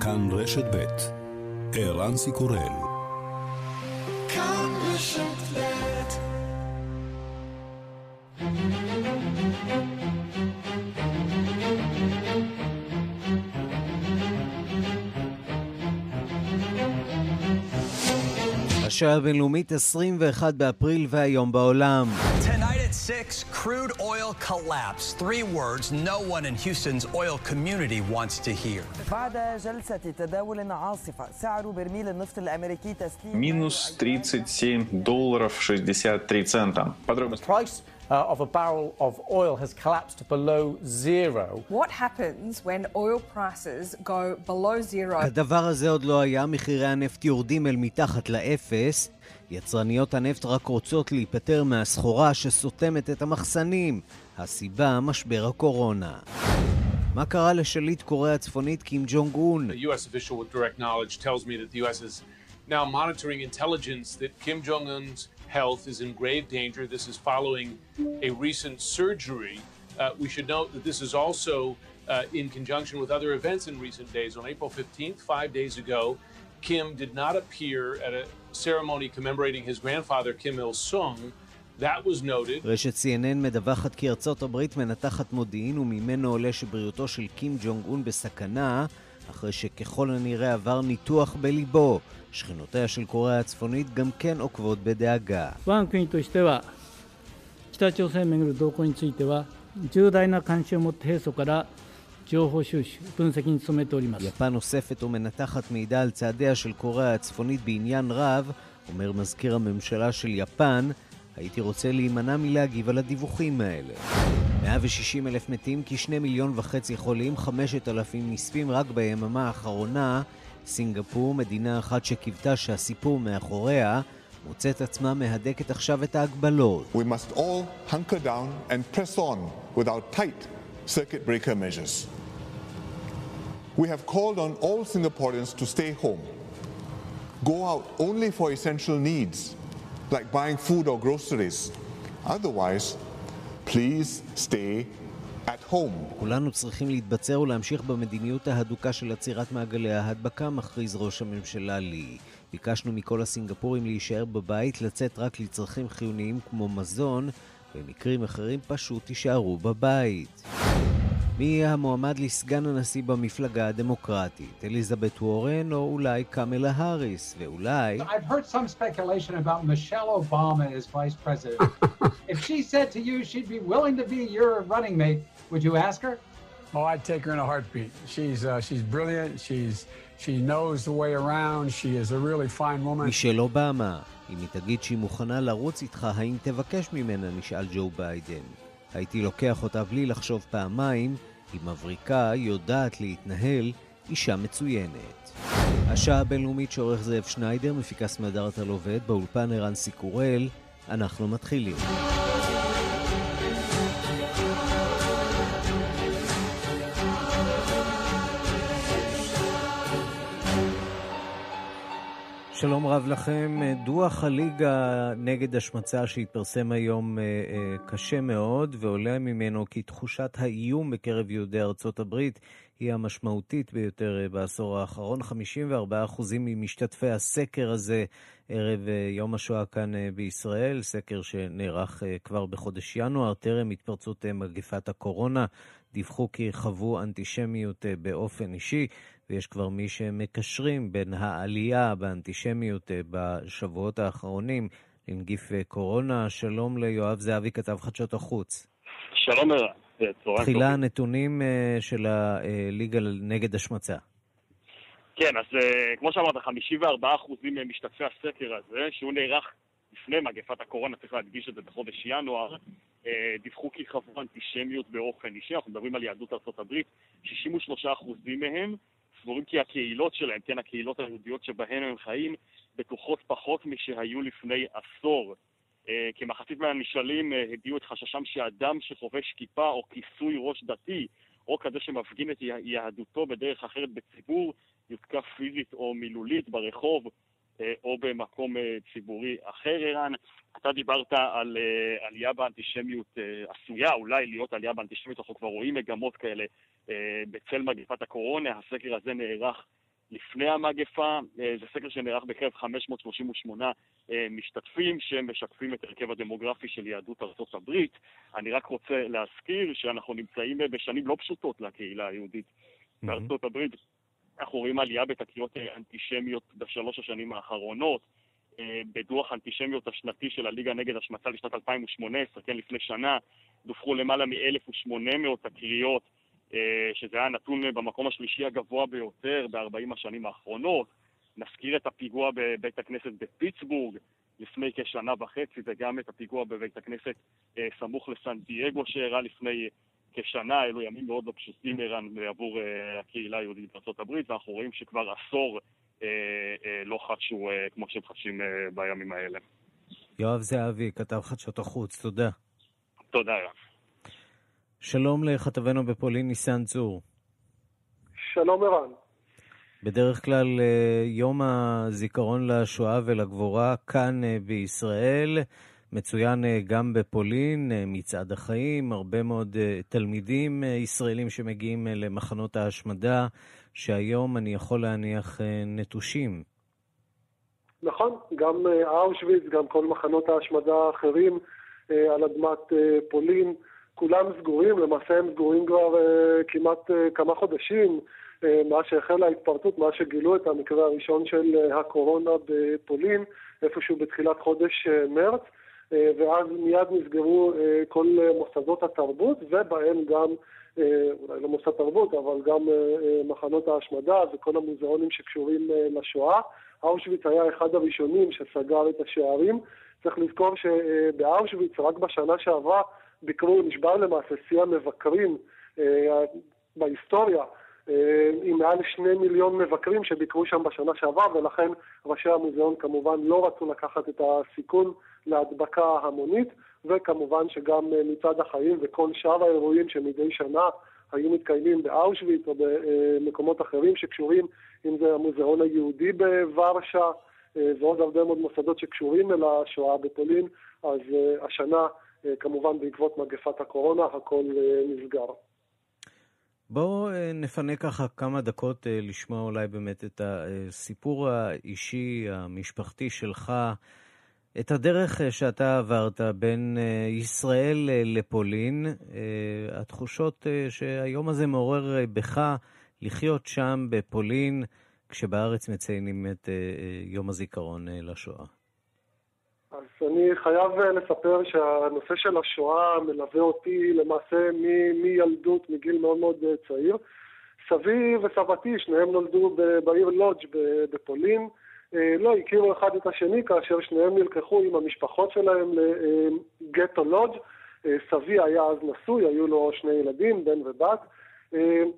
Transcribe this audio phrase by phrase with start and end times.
[0.00, 0.84] כאן רשת ב'
[1.74, 2.58] ערן סיקורל
[4.28, 5.20] כאן רשת
[5.54, 5.58] ב'
[18.86, 22.08] השעה הבינלאומית 21 באפריל והיום בעולם.
[22.10, 22.57] at 6,
[23.67, 25.13] crude oil collapse.
[25.13, 28.83] Three words no one in Houston's oil community wants to hear.
[29.11, 36.93] بعد جلسة تداول عاصفة سعر برميل النفط الأمريكي تسليم минус 37 долларов 63 цента.
[37.07, 37.45] Подробности.
[37.45, 41.63] Price uh, of a barrel of oil has collapsed below zero.
[41.69, 45.17] What happens when oil prices go below zero?
[45.17, 49.09] הדבר הזה עוד לא היה, מחירי הנפט יורדים אל מתחת לאפס.
[49.50, 54.00] יצרניות הנפט רק רוצות להיפטר מהסחורה שסותמת את המחסנים.
[54.38, 56.18] הסיבה, משבר הקורונה.
[57.14, 59.70] מה קרה לשליט קוריאה הצפונית קים ג'ונג און?
[62.68, 66.86] now monitoring intelligence that Kim Jong un's health is in grave danger.
[66.86, 67.78] This is following
[68.28, 69.58] a recent surgery.
[69.98, 71.76] Uh, we should note that this is also
[72.08, 74.36] uh, in conjunction with other events in recent days.
[74.36, 76.18] On April 15th, five days ago,
[76.60, 81.31] Kim did not appear at a ceremony commemorating his grandfather, Kim Il-sung.
[81.79, 82.65] That was noted.
[82.65, 88.03] רשת CNN מדווחת כי ארצות הברית מנתחת מודיעין וממנו עולה שבריאותו של קים ג'ונג און
[88.03, 88.85] בסכנה,
[89.29, 91.99] אחרי שככל הנראה עבר ניתוח בליבו.
[92.31, 95.49] שכנותיה של קוריאה הצפונית גם כן עוקבות בדאגה.
[97.73, 99.45] 北朝鮮をめぐる動向については
[99.91, 101.65] 重大な関心を持って平素から
[102.27, 104.25] 情報収集、分析に努めております。
[104.25, 108.51] יפן אוספת ומנתחת מידע על צעדיה של קוריאה הצפונית בעניין רב,
[108.93, 110.89] אומר מזכיר הממשלה של יפן,
[111.37, 113.93] הייתי רוצה להימנע מלהגיב על הדיווחים האלה.
[114.63, 120.21] 160 אלף מתים, כשני מיליון וחצי חולים, 5,000 נספים רק ביממה האחרונה.
[120.65, 124.01] סינגפור, מדינה אחת שקיוותה שהסיפור מאחוריה,
[124.47, 126.85] מוצאת עצמה מהדקת עכשיו את ההגבלות.
[126.95, 129.37] We must all hunker down and press on
[129.75, 130.47] without tight
[130.87, 132.16] circuit breaker measures.
[133.82, 136.22] We have called on all Singaporeans to stay home.
[137.44, 139.54] Go out only for essential needs,
[140.10, 141.70] like buying food or groceries.
[142.26, 142.96] Otherwise,
[143.66, 144.86] please stay
[145.46, 145.94] at home.
[146.18, 152.18] כולנו צריכים להתבצר ולהמשיך במדיניות ההדוקה של עצירת מעגלי ההדבקה, מכריז ראש הממשלה לי.
[152.52, 157.28] ביקשנו מכל הסינגפורים להישאר בבית, לצאת רק לצרכים חיוניים כמו מזון,
[157.74, 160.42] במקרים אחרים פשוט תישארו בבית.
[161.38, 164.64] מי יהיה המועמד לסגן הנשיא במפלגה הדמוקרטית?
[164.64, 167.34] אליזבת וורן או אולי קמלה האריס?
[167.38, 167.98] ואולי...
[168.00, 171.60] I've heard some speculation about Michelle Obama as vice president.
[172.28, 175.76] If she said to you she'd be willing to be your running mate, would you
[175.76, 176.14] ask her?
[176.74, 177.92] Oh, I'd take her in a heartbeat.
[178.14, 179.32] She's, uh, she's brilliant.
[179.46, 179.76] She's,
[180.24, 181.64] she knows the way around.
[181.80, 183.06] She is a really fine woman.
[183.06, 184.00] מישל אובמה.
[184.30, 187.30] אם היא תגיד שהיא מוכנה לרוץ איתך, האם תבקש ממנה?
[187.38, 188.67] נשאל ג'ו ביידן.
[188.94, 191.16] הייתי לוקח אותה בלי לחשוב פעמיים,
[191.52, 193.72] היא מבריקה, יודעת להתנהל,
[194.10, 195.32] אישה מצוינת.
[195.88, 200.48] השעה הבינלאומית שעורך זאב שניידר, מפיקה סמדארט על עובד, באולפן ערן סיקורל,
[200.88, 201.76] אנחנו מתחילים.
[212.60, 213.60] שלום רב לכם.
[213.84, 217.18] דוח הליגה נגד השמצה שהתפרסם היום
[217.86, 222.40] קשה מאוד, ועולה ממנו כי תחושת האיום בקרב יהודי ארצות הברית
[222.80, 225.20] היא המשמעותית ביותר בעשור האחרון.
[225.22, 225.24] 54%
[226.40, 228.04] ממשתתפי הסקר הזה
[228.48, 228.80] ערב
[229.10, 235.46] יום השואה כאן בישראל, סקר שנערך כבר בחודש ינואר, טרם התפרצות מגפת הקורונה,
[235.92, 238.86] דיווחו כי חוו אנטישמיות באופן אישי.
[239.30, 244.68] ויש כבר מי שמקשרים בין העלייה באנטישמיות בשבועות האחרונים
[245.08, 246.30] לנגיף קורונה.
[246.30, 248.66] שלום ליואב זהבי, כתב חדשות החוץ.
[249.14, 250.42] שלום ערן, טובים.
[250.42, 251.42] תחילה הנתונים
[251.80, 253.96] של הליגה נגד השמצה.
[255.16, 255.60] כן, אז
[255.98, 256.40] כמו שאמרת, 54%
[257.68, 259.44] משתתפי הסקר הזה, שהוא נערך
[259.92, 262.56] לפני מגפת הקורונה, צריך להדגיש את זה בחודש ינואר,
[263.42, 266.86] דיווחו כי חוו אנטישמיות באופן אישי, אנחנו מדברים על יהדות הברית,
[267.24, 267.28] 63%
[268.26, 268.74] מהם
[269.22, 272.34] סבורים כי הקהילות שלהם, כן, הקהילות היהודיות שבהן הם חיים,
[272.76, 275.34] בטוחות פחות משהיו לפני עשור.
[275.88, 281.06] אה, כמחצית מהנשאלים אה, הביעו את חששם שאדם שחובש כיפה או כיסוי ראש דתי,
[281.48, 284.54] או כזה שמפגין את יהדותו בדרך אחרת בציבור,
[284.90, 287.08] יותקף פיזית או מילולית ברחוב
[287.60, 288.56] אה, או במקום
[288.92, 290.12] ציבורי אחר, ערן.
[290.56, 291.56] אתה דיברת על
[292.00, 293.18] עלייה באנטישמיות,
[293.48, 296.44] עשויה אולי להיות עלייה באנטישמיות, אנחנו כבר רואים מגמות כאלה
[297.30, 298.58] בצל מגפת הקורונה.
[298.58, 299.66] הסקר הזה נערך
[300.10, 301.18] לפני המגפה.
[301.34, 303.72] זה סקר שנערך בקרב 538
[304.30, 307.98] משתתפים שמשקפים את הרכב הדמוגרפי של יהדות ארצות הברית.
[308.36, 312.46] אני רק רוצה להזכיר שאנחנו נמצאים בשנים לא פשוטות לקהילה היהודית
[313.02, 313.72] בארצות הברית.
[314.40, 318.00] אנחנו רואים עלייה בתקריות אנטישמיות בשלוש השנים האחרונות.
[318.92, 323.18] בדוח האנטישמיות השנתי של הליגה נגד השמצה לשנת 2018, כן, לפני שנה,
[323.66, 324.92] דווחו למעלה מ-1,800
[325.42, 326.02] תקריות,
[326.94, 330.88] שזה היה נתון במקום השלישי הגבוה ביותר ב-40 השנים האחרונות.
[331.36, 333.96] נזכיר את הפיגוע בבית הכנסת בפיטסבורג
[334.40, 337.14] לפני כשנה וחצי, וגם את הפיגוע בבית הכנסת
[337.78, 339.68] סמוך לסן דייגו שאירע לפני
[340.12, 342.58] כשנה, אלו ימים מאוד לא פשוטים ערן עבור
[343.00, 345.60] הקהילה היהודית בארצות הברית, ואנחנו רואים שכבר עשור
[346.84, 348.40] לא חדשו כמו שהם חדשים
[348.74, 349.38] בימים האלה.
[350.18, 352.30] יואב זהבי, כתב חדשות החוץ, תודה.
[353.10, 353.67] תודה, יואב.
[354.80, 357.02] שלום לכתבנו בפולין, ניסן צור.
[358.32, 358.90] שלום ערן.
[359.82, 360.46] בדרך כלל
[361.04, 365.38] יום הזיכרון לשואה ולגבורה כאן בישראל
[365.92, 369.56] מצוין גם בפולין, מצעד החיים, הרבה מאוד
[369.88, 373.26] תלמידים ישראלים שמגיעים למחנות ההשמדה,
[373.74, 376.42] שהיום אני יכול להניח נטושים.
[377.82, 378.54] נכון, גם
[378.86, 381.38] אושוויץ, גם כל מחנות ההשמדה האחרים
[381.88, 382.72] על אדמת
[383.10, 383.54] פולין,
[383.98, 385.94] כולם סגורים, למעשה הם סגורים כבר
[386.48, 388.00] כמעט כמה חודשים.
[388.42, 393.24] מאז שהחלה ההתפרצות, מאז שגילו את המקרה הראשון של הקורונה בפולין,
[393.62, 395.40] איפשהו בתחילת חודש מרץ,
[395.92, 397.52] ואז מיד נסגרו
[397.88, 398.06] כל
[398.38, 400.34] מוסדות התרבות, ובהם גם,
[400.78, 402.60] אולי לא מוסד תרבות, אבל גם
[403.24, 406.40] מחנות ההשמדה וכל המוזיאונים שקשורים לשואה.
[406.82, 409.60] אושוויץ היה אחד הראשונים שסגר את השערים.
[410.02, 412.82] צריך לזכור שבאושוויץ רק בשנה שעברה
[413.22, 415.38] ביקרו, נשבר למעשה שיא המבקרים
[416.76, 417.44] בהיסטוריה.
[418.42, 421.68] עם מעל שני מיליון מבקרים שביקרו שם בשנה שעברה, ולכן
[422.06, 424.92] ראשי המוזיאון כמובן לא רצו לקחת את הסיכון
[425.26, 426.48] להדבקה המונית,
[426.84, 430.68] וכמובן שגם מצד החיים וכל שאר האירועים שמדי שנה
[431.12, 434.46] היו מתקיימים באושוויץ או במקומות אחרים שקשורים,
[434.86, 437.10] אם זה המוזיאון היהודי בוורשה,
[437.56, 440.46] ועוד הרבה מאוד מוסדות שקשורים אל השואה בפולין,
[440.82, 441.00] אז
[441.46, 441.86] השנה
[442.40, 444.44] כמובן בעקבות מגפת הקורונה הכל
[444.88, 445.26] נסגר.
[446.70, 453.52] בואו נפנה ככה כמה דקות לשמוע אולי באמת את הסיפור האישי, המשפחתי שלך,
[454.60, 456.78] את הדרך שאתה עברת בין
[457.08, 458.86] ישראל לפולין,
[459.72, 462.56] התחושות שהיום הזה מעורר בך
[463.02, 464.64] לחיות שם בפולין,
[465.08, 466.48] כשבארץ מציינים את
[467.04, 468.44] יום הזיכרון לשואה.
[469.70, 474.50] אז אני חייב לספר שהנושא של השואה מלווה אותי למעשה
[475.02, 476.36] מילדות, מגיל מאוד מאוד
[476.68, 476.96] צעיר.
[477.68, 480.46] סבי וסבתי, שניהם נולדו בעיר לודג'
[480.92, 481.48] בפולין.
[481.92, 485.70] לא הכירו אחד את השני כאשר שניהם נלקחו עם המשפחות שלהם
[486.60, 487.38] לגטו לודג'.
[488.10, 491.00] סבי היה אז נשוי, היו לו שני ילדים, בן ובת,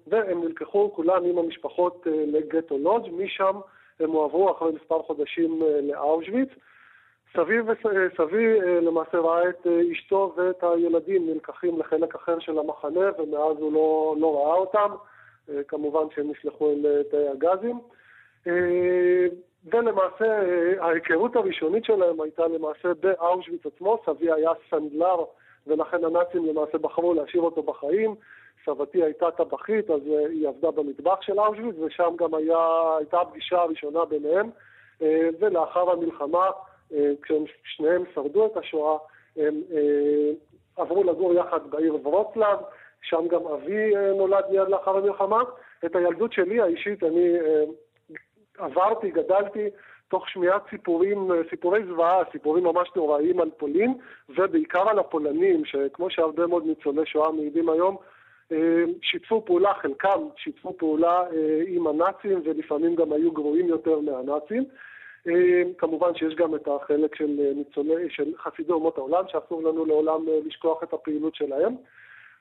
[0.07, 3.13] והם נלקחו כולם עם המשפחות לגטו לודג'.
[3.13, 3.61] משם
[4.01, 6.49] הם הועברו אחרי מספר חודשים לאושוויץ.
[7.37, 7.57] סבי,
[8.17, 14.15] סבי למעשה ראה את אשתו ואת הילדים נלקחים לחלק אחר של המחנה ומאז הוא לא,
[14.21, 14.95] לא ראה אותם,
[15.69, 17.79] כמובן שהם נשלחו אל תאי הגזים.
[19.65, 20.41] ולמעשה
[20.81, 25.25] ההיכרות הראשונית שלהם הייתה למעשה באושוויץ עצמו, סבי היה סנדלר
[25.67, 28.15] ולכן הנאצים למעשה בחרו להשאיר אותו בחיים.
[28.67, 30.01] סבתי הייתה טבחית, אז
[30.31, 34.51] היא עבדה במטבח של אושוויץ ושם גם היה, הייתה הפגישה הראשונה ביניהם
[35.41, 36.51] ולאחר המלחמה
[37.23, 38.99] כשהם שניהם שרדו את השואה,
[39.37, 40.33] הם אה,
[40.77, 42.59] עברו לגור יחד בעיר ורוצלב,
[43.03, 45.43] שם גם אבי אה, נולד מיד לאחר המלחמה.
[45.85, 47.65] את הילדות שלי האישית אני אה,
[48.59, 49.69] עברתי, גדלתי,
[50.09, 53.95] תוך שמיעת סיפורים, סיפורי זוועה, סיפורים ממש נוראיים על פולין,
[54.29, 57.97] ובעיקר על הפולנים, שכמו שהרבה מאוד ניצולי שואה מעידים היום,
[59.03, 61.25] שיתפו פעולה, חלקם שיתפו פעולה
[61.67, 64.65] עם הנאצים, ולפעמים גם היו גרועים יותר מהנאצים.
[65.79, 70.83] כמובן שיש גם את החלק של ניצולי, של חסידי אומות העולם, שאסור לנו לעולם לשכוח
[70.83, 71.75] את הפעילות שלהם.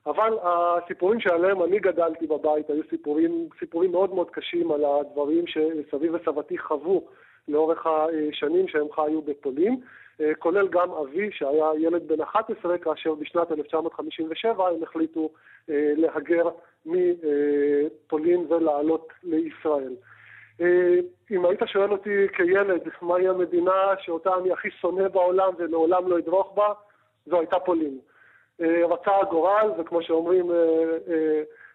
[0.06, 6.10] אבל הסיפורים שעליהם אני גדלתי בבית היו סיפורים, סיפורים מאוד מאוד קשים על הדברים שסבי
[6.10, 7.08] וסבתי חוו
[7.48, 9.82] לאורך השנים שהם חיו בפולין,
[10.40, 15.30] כולל גם אבי שהיה ילד בן 11 כאשר בשנת 1957 הם החליטו
[15.68, 16.50] להגר
[16.86, 19.94] מפולין ולעלות לישראל.
[21.32, 26.54] אם היית שואל אותי כילד מהי המדינה שאותה אני הכי שונא בעולם ולעולם לא אדרוך
[26.56, 26.74] בה,
[27.26, 28.00] זו הייתה פולין.
[28.60, 30.52] רצה הגורל, וכמו שאומרים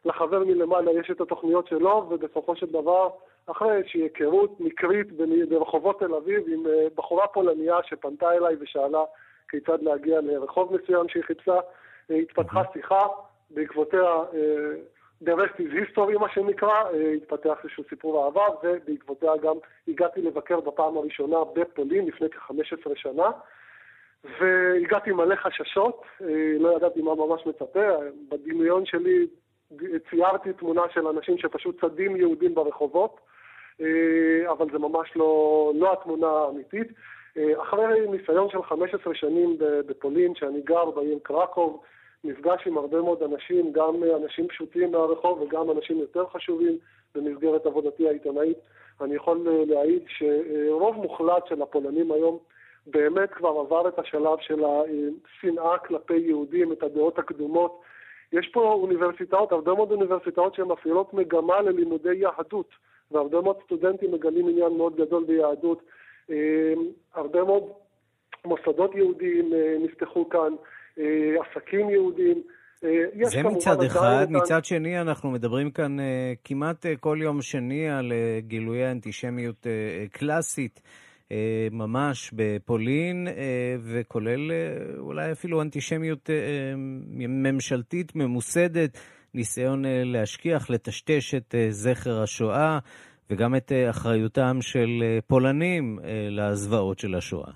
[0.05, 3.09] לחבר מלמעלה יש את התוכניות שלו, ובסופו של דבר,
[3.47, 5.13] אחרי איזושהי היכרות מקרית
[5.49, 9.03] ברחובות תל אביב עם אה, בחורה פולניה שפנתה אליי ושאלה
[9.49, 11.59] כיצד להגיע לרחוב מסוים שהיא חיפשה,
[12.11, 13.07] אה, התפתחה שיחה,
[13.51, 14.03] בעקבותיה
[15.25, 16.85] The rest is history מה שנקרא,
[17.17, 19.57] התפתח איזשהו סיפור אהבה ובעקבותיה גם
[19.89, 23.31] הגעתי לבקר בפעם הראשונה בפולין לפני כ-15 שנה
[24.41, 26.03] והגעתי מלא חששות,
[26.61, 27.89] לא ידעתי מה ממש מצפה,
[28.29, 29.27] בדמיון שלי
[30.11, 33.34] ציירתי תמונה של אנשים שפשוט צדים יהודים ברחובות, אה,
[34.51, 36.89] אבל זה ממש לא, לא התמונה האמיתית.
[37.37, 41.83] אה, אחרי ניסיון של 15 שנים בפולין, שאני גר בעיר קרקוב,
[42.25, 46.79] נפגש עם הרבה מאוד אנשים, גם אנשים פשוטים מהרחוב וגם אנשים יותר חשובים
[47.15, 48.59] במסגרת עבודתי העיתונאית.
[49.01, 52.39] אני יכול אה, להעיד שרוב מוחלט של הפולנים היום
[52.87, 57.81] באמת כבר עבר את השלב של השנאה כלפי יהודים, את הדעות הקדומות,
[58.33, 62.69] יש פה אוניברסיטאות, הרבה מאוד אוניברסיטאות שהן מפעילות מגמה ללימודי יהדות,
[63.11, 65.83] והרבה מאוד סטודנטים מגלים עניין מאוד גדול ביהדות.
[66.31, 66.37] אה,
[67.15, 67.63] הרבה מאוד
[68.45, 70.53] מוסדות יהודיים אה, נפתחו כאן,
[70.99, 72.43] אה, עסקים יהודיים.
[73.23, 75.97] זה מצד אחד, מצד שני אנחנו מדברים כאן
[76.45, 79.67] כמעט כל יום שני על גילויי אנטישמיות
[80.13, 80.81] קלאסית.
[81.71, 83.29] ממש בפולין,
[83.93, 84.51] וכולל
[84.99, 86.31] אולי אפילו אנטישמיות
[87.29, 88.99] ממשלתית ממוסדת,
[89.35, 92.79] ניסיון להשכיח, לטשטש את זכר השואה
[93.31, 94.89] וגם את אחריותם של
[95.27, 95.99] פולנים
[96.31, 97.53] לזוועות של השואה.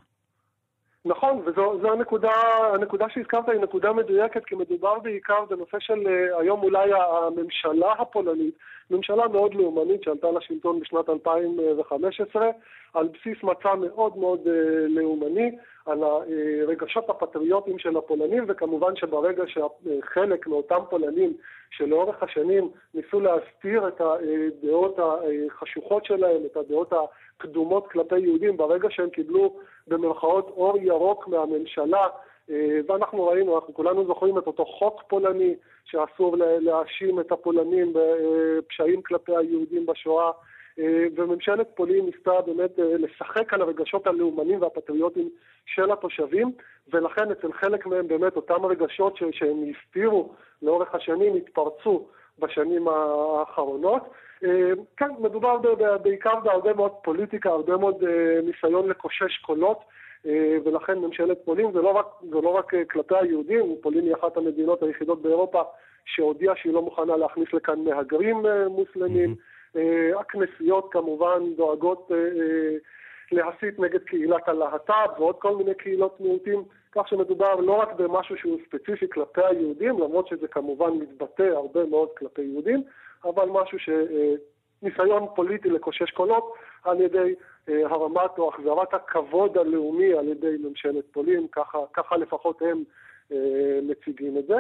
[1.05, 2.33] נכון, וזו הנקודה,
[2.75, 6.07] הנקודה שהזכרת היא נקודה מדויקת, כי מדובר בעיקר בנושא של
[6.41, 8.55] היום אולי הממשלה הפולנית,
[8.91, 12.47] ממשלה מאוד לאומנית שעלתה לשלטון בשנת 2015,
[12.95, 14.41] על בסיס מצע מאוד מאוד
[14.89, 15.57] לאומני,
[15.89, 21.33] על הרגשות הפטריוטיים של הפולנים, וכמובן שברגע שחלק מאותם פולנים
[21.71, 29.11] שלאורך השנים ניסו להסתיר את הדעות החשוכות שלהם, את הדעות הקדומות כלפי יהודים, ברגע שהם
[29.11, 29.57] קיבלו
[29.89, 32.07] במרכאות אור ירוק מהממשלה,
[32.51, 35.55] אה, ואנחנו ראינו, אנחנו כולנו זוכרים את אותו חוק פולני
[35.85, 40.33] שאסור להאשים את הפולנים בפשעים כלפי היהודים בשואה, אה,
[41.17, 45.29] וממשלת פולין ניסתה באמת אה, לשחק על הרגשות הלאומנים והפטריוטיים
[45.67, 46.53] של התושבים,
[46.93, 52.07] ולכן אצל חלק מהם באמת אותם רגשות שהם הסתירו לאורך השנים התפרצו
[52.39, 54.03] בשנים האחרונות.
[54.97, 55.59] כן, מדובר
[56.03, 58.05] בעיקר בהרבה מאוד פוליטיקה, הרבה מאוד
[58.43, 59.79] ניסיון לקושש קולות.
[60.27, 64.15] אה, ולכן ממשלת פולין זה לא רק, זה לא רק אה, כלפי היהודים, פולין היא
[64.15, 65.63] אחת המדינות היחידות באירופה
[66.05, 69.35] שהודיעה שהיא לא מוכנה להכניס לכאן מהגרים אה, מוסלמים.
[70.21, 72.11] הכנסיות כמובן דואגות
[73.33, 78.59] להסית נגד קהילת הלהט"ב ועוד כל מיני קהילות מיעוטים, כך שמדובר לא רק במשהו שהוא
[78.67, 82.83] ספציפי כלפי היהודים, למרות שזה כמובן מתבטא הרבה מאוד כלפי יהודים,
[83.25, 87.35] אבל משהו שניסיון פוליטי לקושש קולות על ידי
[87.69, 92.85] אה, הרמת או החזרת הכבוד הלאומי על ידי ממשלת פולין, ככה, ככה לפחות הם
[93.33, 94.57] אה, מציגים את זה.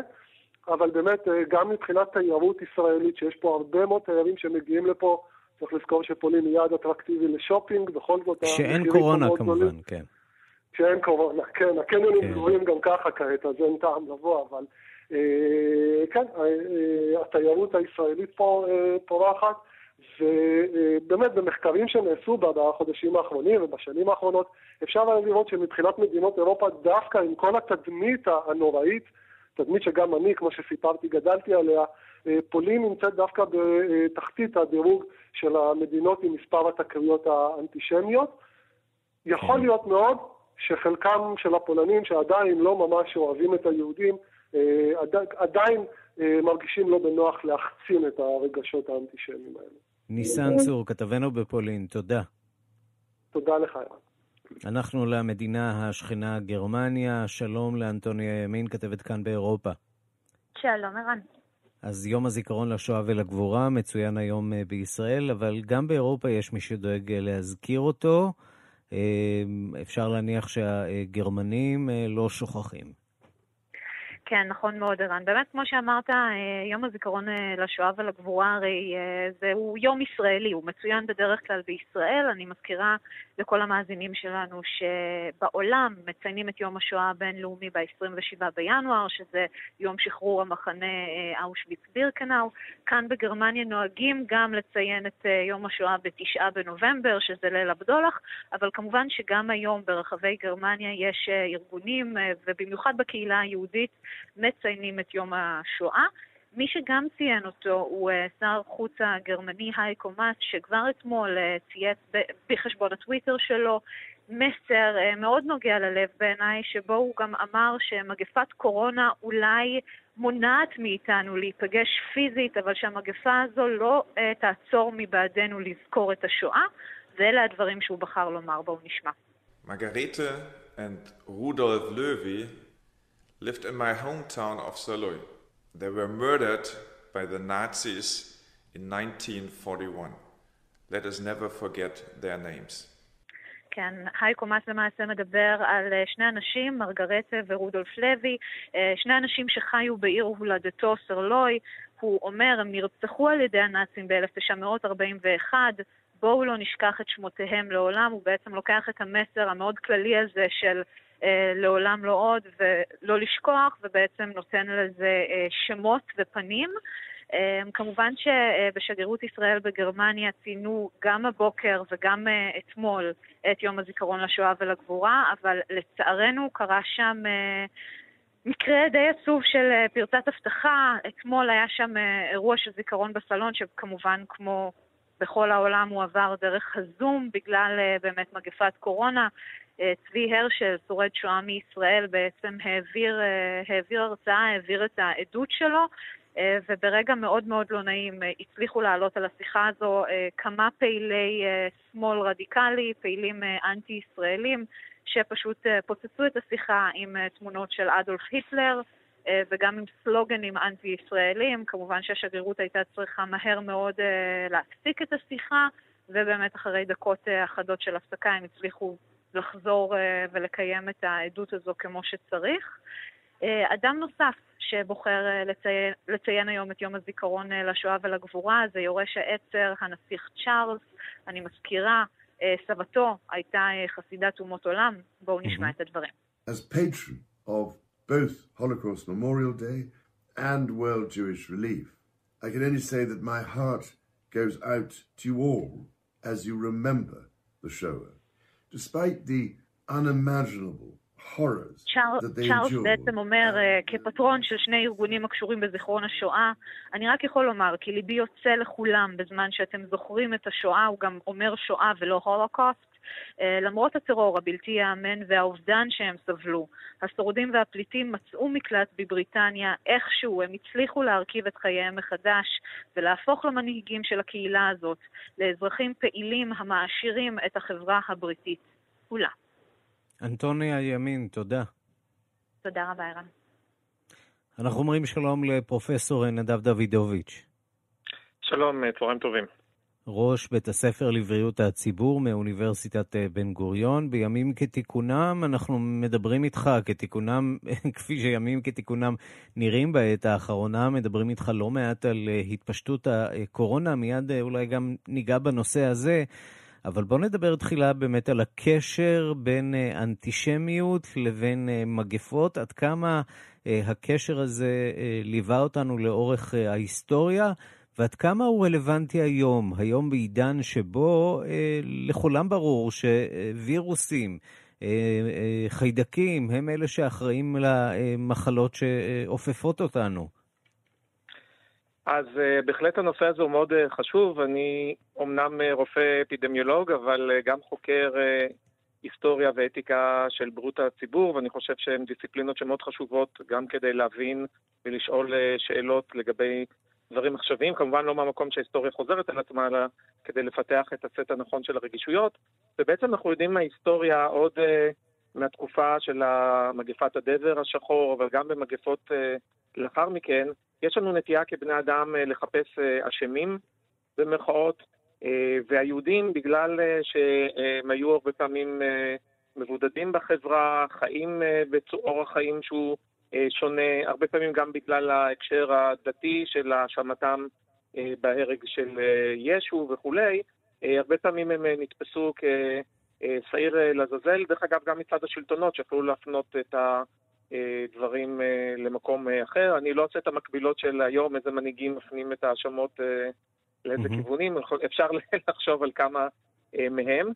[0.68, 5.22] אבל באמת, אה, גם מבחינת תיירות ישראלית, שיש פה הרבה מאוד תיירים שמגיעים לפה,
[5.60, 8.44] צריך לזכור שפולין היא יעד אטרקטיבי לשופינג, בכל זאת...
[8.44, 9.82] שאין קורונה כמובן, גדולים.
[9.86, 10.02] כן.
[10.76, 12.32] שאין קורונה, כן, הקניונים כן.
[12.32, 14.64] גבוהים גם ככה כעת, אז אין טעם לבוא, אבל
[15.12, 19.56] אה, כן, אה, התיירות הישראלית פה אה, פורחת.
[20.20, 24.46] ובאמת במחקרים שנעשו בחודשים האחרונים ובשנים האחרונות
[24.82, 29.04] אפשר לראות שמבחינת מדינות אירופה דווקא עם כל התדמית הנוראית,
[29.58, 31.84] תדמית שגם אני, כמו שסיפרתי, גדלתי עליה,
[32.26, 38.38] אה, פולין נמצאת דווקא בתחתית הדירוג של המדינות עם מספר התקריות האנטישמיות.
[39.26, 39.60] יכול כן.
[39.60, 40.18] להיות מאוד
[40.58, 44.16] שחלקם של הפולנים שעדיין לא ממש אוהבים את היהודים,
[44.54, 44.92] אה,
[45.36, 45.84] עדיין
[46.20, 49.78] אה, מרגישים לא בנוח להחצין את הרגשות האנטישמיים האלה.
[50.08, 52.22] ניסן צור, כתבנו בפולין, תודה.
[53.32, 54.07] תודה לך, ירן.
[54.66, 59.70] אנחנו למדינה השכנה גרמניה, שלום לאנטוניה ימין, כתבת כאן באירופה.
[60.58, 61.18] שלום, ערן.
[61.82, 67.12] אז יום הזיכרון לשואה ולגבורה מצוין היום אה, בישראל, אבל גם באירופה יש מי שדואג
[67.12, 68.32] אה, להזכיר אותו.
[68.92, 69.42] אה,
[69.82, 72.92] אפשר להניח שהגרמנים לא שוכחים.
[74.24, 75.24] כן, נכון מאוד, ערן.
[75.24, 76.10] באמת, כמו שאמרת,
[76.70, 78.94] יום הזיכרון אה, לשואה ולגבורה הרי
[79.40, 82.26] זהו יום ישראלי, הוא מצוין בדרך כלל בישראל.
[82.32, 82.96] אני מזכירה
[83.38, 89.46] לכל המאזינים שלנו שבעולם מציינים את יום השואה הבינלאומי ב-27 בינואר, שזה
[89.80, 90.86] יום שחרור המחנה
[91.44, 92.50] אושוויץ-בירקנאו.
[92.86, 98.20] כאן בגרמניה נוהגים גם לציין את יום השואה בתשעה בנובמבר, שזה ליל הבדולח,
[98.52, 102.16] אבל כמובן שגם היום ברחבי גרמניה יש ארגונים,
[102.46, 103.90] ובמיוחד בקהילה היהודית,
[104.36, 106.06] מציינים את יום השואה.
[106.58, 108.10] מי שגם ציין אותו הוא
[108.40, 111.38] שר החוץ הגרמני הייקו מאס, שכבר אתמול
[111.72, 111.98] צייץ
[112.50, 113.80] בחשבון הטוויטר שלו
[114.28, 119.80] מסר מאוד נוגע ללב בעיניי, שבו הוא גם אמר שמגפת קורונה אולי
[120.16, 124.04] מונעת מאיתנו להיפגש פיזית, אבל שהמגפה הזו לא
[124.40, 126.64] תעצור מבעדנו לזכור את השואה,
[127.18, 128.62] ואלה הדברים שהוא בחר לומר.
[128.62, 129.10] בואו נשמע.
[129.66, 130.30] Margarete
[130.76, 132.46] and Rudolf Löwy
[133.40, 135.37] lived in my hometown of Saarlouis.
[135.74, 136.66] They were murdered
[137.12, 138.38] by the Nazis
[138.74, 140.12] in 1941.
[140.90, 142.86] Let us never forget their names.
[143.70, 148.36] כן, הייקו מאס למעשה מדבר על שני אנשים, מרגרטה ורודולף לוי,
[148.96, 151.58] שני אנשים שחיו בעיר הולדתו סרלוי.
[152.00, 155.54] הוא אומר, הם נרצחו על ידי הנאצים ב-1941,
[156.20, 160.78] בואו לא נשכח את שמותיהם לעולם, הוא בעצם לוקח את המסר המאוד כללי הזה של
[160.78, 160.82] אה,
[161.54, 166.70] לעולם לא עוד ולא לשכוח, ובעצם נותן לזה אה, שמות ופנים.
[167.34, 173.12] אה, כמובן שבשגרירות ישראל בגרמניה ציינו גם הבוקר וגם אה, אתמול
[173.50, 177.66] את יום הזיכרון לשואה ולגבורה, אבל לצערנו קרה שם אה,
[178.46, 180.96] מקרה די עצוב של אה, פרצת אבטחה.
[181.08, 184.72] אתמול היה שם אה, אירוע של זיכרון בסלון, שכמובן כמו
[185.20, 187.70] בכל העולם הוא עבר דרך הזום בגלל
[188.02, 189.28] באמת מגפת קורונה.
[189.78, 195.86] Uh, צבי הרשל, שורד שואה מישראל, בעצם העביר, uh, העביר הרצאה, העביר את העדות שלו,
[196.34, 200.04] uh, וברגע מאוד מאוד לא נעים הצליחו לעלות על השיחה הזו
[200.36, 201.44] כמה פעילי
[201.92, 204.64] שמאל רדיקלי, פעילים אנטי-ישראלים,
[205.04, 208.80] שפשוט פוצצו את השיחה עם תמונות של אדולף היטלר.
[209.50, 211.64] וגם עם סלוגנים אנטי-ישראלים.
[211.66, 213.94] כמובן שהשגרירות הייתה צריכה מהר מאוד
[214.50, 215.68] להפסיק את השיחה,
[216.08, 218.96] ובאמת אחרי דקות אחדות של הפסקה הם הצליחו
[219.34, 219.94] לחזור
[220.32, 222.78] ולקיים את העדות הזו כמו שצריך.
[223.74, 230.28] אדם נוסף שבוחר לציין, לציין היום את יום הזיכרון לשואה ולגבורה זה יורש העצר, הנסיך
[230.44, 230.82] צ'ארלס.
[231.28, 232.04] אני מזכירה,
[232.66, 234.94] סבתו הייתה חסידת אומות עולם.
[235.20, 235.70] בואו נשמע mm-hmm.
[235.70, 236.10] את הדברים.
[236.50, 237.74] As patron of
[238.08, 239.80] both Holocaust Memorial Day
[240.36, 241.86] and World Jewish Relief.
[242.42, 243.86] I can only say that my heart
[244.30, 245.88] goes out to you all
[246.22, 247.20] as you remember
[247.62, 248.17] the Shoah.
[248.72, 249.54] Despite the
[249.88, 250.98] unimaginable
[251.36, 251.84] horrors
[252.22, 253.54] that they צ'ארלס בעצם אומר,
[253.86, 256.52] כפטרון של שני ארגונים הקשורים בזיכרון השואה,
[256.94, 261.18] אני רק יכול לומר, כי ליבי יוצא לכולם בזמן שאתם זוכרים את השואה, הוא גם
[261.26, 262.87] אומר שואה ולא הולוקוסט.
[263.62, 266.66] למרות הטרור הבלתי ייאמן והאובדן שהם סבלו,
[267.02, 272.46] השורדים והפליטים מצאו מקלט בבריטניה, איכשהו הם הצליחו להרכיב את חייהם מחדש
[272.96, 274.98] ולהפוך למנהיגים של הקהילה הזאת,
[275.38, 278.60] לאזרחים פעילים המעשירים את החברה הבריטית
[279.08, 279.28] כולה.
[280.22, 281.62] אנטוני הימין, תודה.
[282.62, 283.24] תודה רבה, ערן.
[284.58, 287.46] אנחנו אומרים שלום לפרופסור נדב דוידוביץ'.
[288.40, 289.57] שלום, צהריים טובים.
[290.10, 294.10] ראש בית הספר לבריאות הציבור מאוניברסיטת בן גוריון.
[294.10, 297.58] בימים כתיקונם, אנחנו מדברים איתך כתיקונם,
[297.96, 299.14] כפי שימים כתיקונם
[299.56, 305.84] נראים בעת האחרונה, מדברים איתך לא מעט על התפשטות הקורונה, מיד אולי גם ניגע בנושא
[305.84, 306.24] הזה.
[306.84, 313.22] אבל בואו נדבר תחילה באמת על הקשר בין אנטישמיות לבין מגפות, עד כמה
[313.66, 314.92] הקשר הזה
[315.24, 317.52] ליווה אותנו לאורך ההיסטוריה.
[317.98, 324.38] ועד כמה הוא רלוונטי היום, היום בעידן שבו אה, לכולם ברור שווירוסים,
[324.82, 330.28] אה, אה, חיידקים, הם אלה שאחראים למחלות שעופפות אותנו.
[332.06, 334.40] אז uh, בהחלט הנושא הזה הוא מאוד uh, חשוב.
[334.40, 338.10] אני אומנם uh, רופא אפידמיולוג, אבל גם חוקר
[339.02, 344.46] היסטוריה ואתיקה של בריאות הציבור, ואני חושב שהן דיסציפלינות שמאוד חשובות גם כדי להבין
[344.84, 346.64] ולשאול שאלות לגבי
[347.12, 349.78] דברים עכשוויים, כמובן לא מהמקום שההיסטוריה חוזרת על עצמה, אלא
[350.24, 352.38] כדי לפתח את הסט הנכון של הרגישויות.
[352.78, 354.62] ובעצם אנחנו יודעים מההיסטוריה עוד uh,
[355.34, 356.22] מהתקופה של
[356.74, 359.14] מגפת הדבר השחור, אבל גם במגפות uh,
[359.76, 360.48] לאחר מכן,
[360.82, 363.58] יש לנו נטייה כבני אדם uh, לחפש אשמים,
[364.18, 364.82] במרכאות,
[365.22, 365.26] uh,
[365.68, 372.96] והיהודים, בגלל uh, שהם היו הרבה פעמים uh, מבודדים בחברה, חיים uh, באורח חיים שהוא
[373.48, 377.46] שונה, הרבה פעמים גם בגלל ההקשר הדתי של האשמתם
[377.96, 380.42] אה, בהרג של אה, ישו וכולי,
[380.82, 386.74] הרבה פעמים הם נתפסו כשעיר לעזאזל, דרך אגב גם מצד השלטונות שיכולו להפנות את
[387.52, 388.40] הדברים
[388.78, 389.78] למקום אחר.
[389.78, 393.00] אני לא עושה את המקבילות של היום, איזה מנהיגים מפנים את ההאשמות
[393.84, 394.08] לאיזה mm-hmm.
[394.08, 395.06] כיוונים, אפשר
[395.48, 396.28] לחשוב על כמה
[396.90, 397.32] מהם.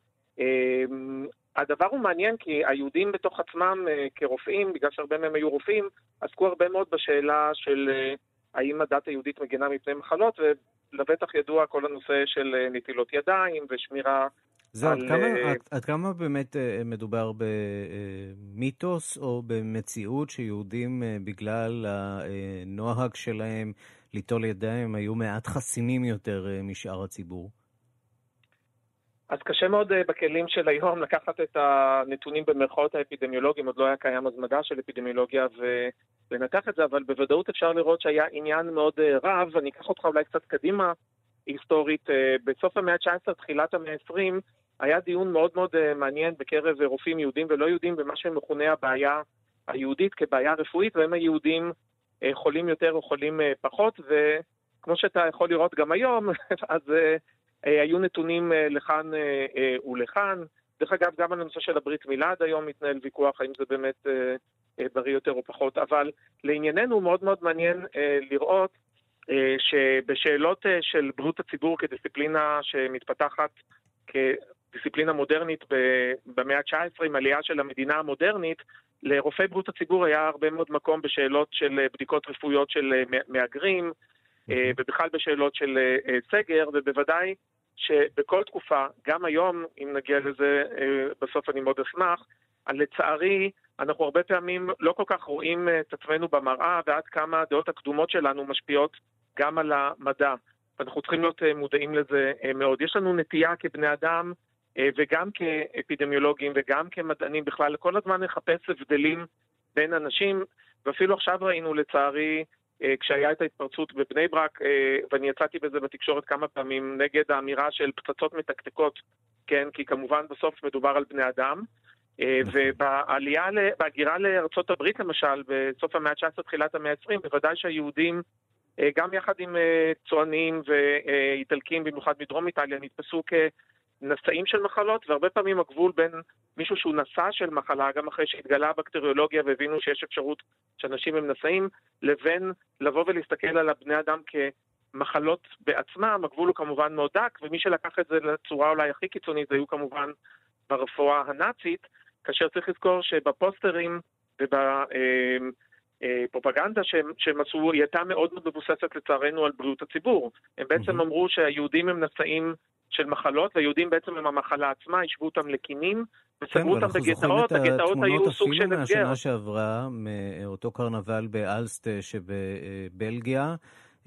[1.57, 5.88] הדבר הוא מעניין כי היהודים בתוך עצמם כרופאים, בגלל שהרבה מהם היו רופאים,
[6.21, 7.91] עסקו הרבה מאוד בשאלה של
[8.55, 14.29] האם הדת היהודית מגינה מפני מחלות, ולבטח ידוע כל הנושא של אה, נטילות ידיים ושמירה
[14.73, 15.03] זהו, על...
[15.03, 17.33] עד כמה, אה, עד, עד כמה באמת אה, מדובר
[18.57, 23.73] במיתוס או במציאות שיהודים אה, בגלל הנוהג שלהם
[24.15, 27.51] ליטול ידיים היו מעט חסינים יותר אה, משאר הציבור?
[29.33, 33.97] אז קשה מאוד אה, בכלים של היום לקחת את הנתונים במרכאות האפידמיולוגיים, עוד לא היה
[33.97, 35.47] קיים אז מדע של אפידמיולוגיה
[36.31, 40.05] ולנתח את זה, אבל בוודאות אפשר לראות שהיה עניין מאוד אה, רב, אני אקח אותך
[40.05, 40.92] אולי קצת קדימה
[41.47, 44.40] היסטורית, אה, בסוף המאה ה-19, תחילת המאה ה-20,
[44.81, 49.23] היה דיון מאוד מאוד מעניין בקרב רופאים יהודים ולא יהודים במה שמכונה הבעיה
[49.68, 51.73] היהודית כבעיה רפואית, והם היהודים
[52.33, 56.29] חולים יותר או חולים פחות, וכמו שאתה יכול לראות גם היום,
[56.68, 56.83] אז
[57.62, 60.42] היו נתונים אה, לכאן אה, ולכאן.
[60.81, 64.07] דרך אגב, גם על הנושא של הברית מילה עד היום מתנהל ויכוח האם זה באמת
[64.94, 66.11] בריא יותר או פחות, אבל
[66.44, 67.87] לענייננו מאוד מאוד מעניין
[68.31, 68.70] לראות
[69.59, 73.51] שבשאלות של בריאות הציבור כדיסציפלינה שמתפתחת
[74.07, 75.64] כדיסציפלינה מודרנית
[76.27, 78.59] במאה ה-19 עם עלייה של המדינה המודרנית,
[79.03, 82.92] לרופאי בריאות הציבור היה הרבה מאוד מקום בשאלות של בדיקות רפואיות של
[83.29, 83.92] מהגרים,
[84.77, 85.79] ובכלל בשאלות של
[86.31, 87.35] סגר, ובוודאי
[87.77, 92.27] שבכל תקופה, גם היום, אם נגיע לזה אה, בסוף אני מאוד אשמח,
[92.71, 97.69] לצערי, אנחנו הרבה פעמים לא כל כך רואים אה, את עצמנו במראה ועד כמה הדעות
[97.69, 98.97] הקדומות שלנו משפיעות
[99.38, 100.35] גם על המדע.
[100.81, 102.83] אנחנו צריכים להיות אה, מודעים לזה מאוד.
[102.83, 104.33] יש לנו נטייה כבני אדם
[104.97, 109.27] וגם כאפידמיולוגים וגם כמדענים בכלל, כל הזמן לחפש הבדלים
[109.75, 110.45] בין אנשים,
[110.87, 112.43] ואפילו עכשיו ראינו לצערי אה,
[113.01, 117.90] כשהיה את ההתפרצות בבני ברק, אה, ואני יצאתי בזה בתקשורת כמה פעמים, נגד האמירה של
[117.97, 118.99] פצצות מתקתקות,
[119.47, 121.62] כן, כי כמובן בסוף מדובר על בני אדם.
[122.21, 122.61] אה, נכון.
[122.64, 123.47] ובעלייה,
[123.79, 128.23] בהגירה לארצות הברית למשל, בסוף המאה ה-19, תחילת המאה ה-20, בוודאי שהיהודים,
[128.97, 129.57] גם יחד עם
[130.09, 133.23] צוענים ואיטלקים, במיוחד מדרום איטליה, נתפסו
[134.03, 136.11] נשאים של מחלות, והרבה פעמים הגבול בין
[136.57, 140.43] מישהו שהוא נשא של מחלה, גם אחרי שהתגלה הבקטריולוגיה והבינו שיש אפשרות
[140.79, 141.69] שאנשים הם נשאים,
[142.03, 147.99] לבין לבוא ולהסתכל על הבני אדם כמחלות בעצמם, הגבול הוא כמובן מאוד דק, ומי שלקח
[147.99, 150.11] את זה לצורה אולי הכי קיצונית, זה היו כמובן
[150.71, 151.87] ברפואה הנאצית,
[152.25, 154.01] כאשר צריך לזכור שבפוסטרים
[156.01, 160.33] ובפרופגנדה אה, שהם, שהם עשו, היא הייתה מאוד מאוד מבוססת לצערנו על בריאות הציבור.
[160.59, 161.03] הם בעצם mm-hmm.
[161.03, 162.55] אמרו שהיהודים הם נשאים
[162.93, 165.49] של מחלות, והיהודים בעצם הם המחלה עצמה, השוו אותם
[166.43, 168.83] וסגרו כן, אותם בגטאות, הגטאות היו סוג של הסגר.
[168.83, 173.55] אפילו מהשנה שעברה, מאותו קרנבל באלסט שבבלגיה,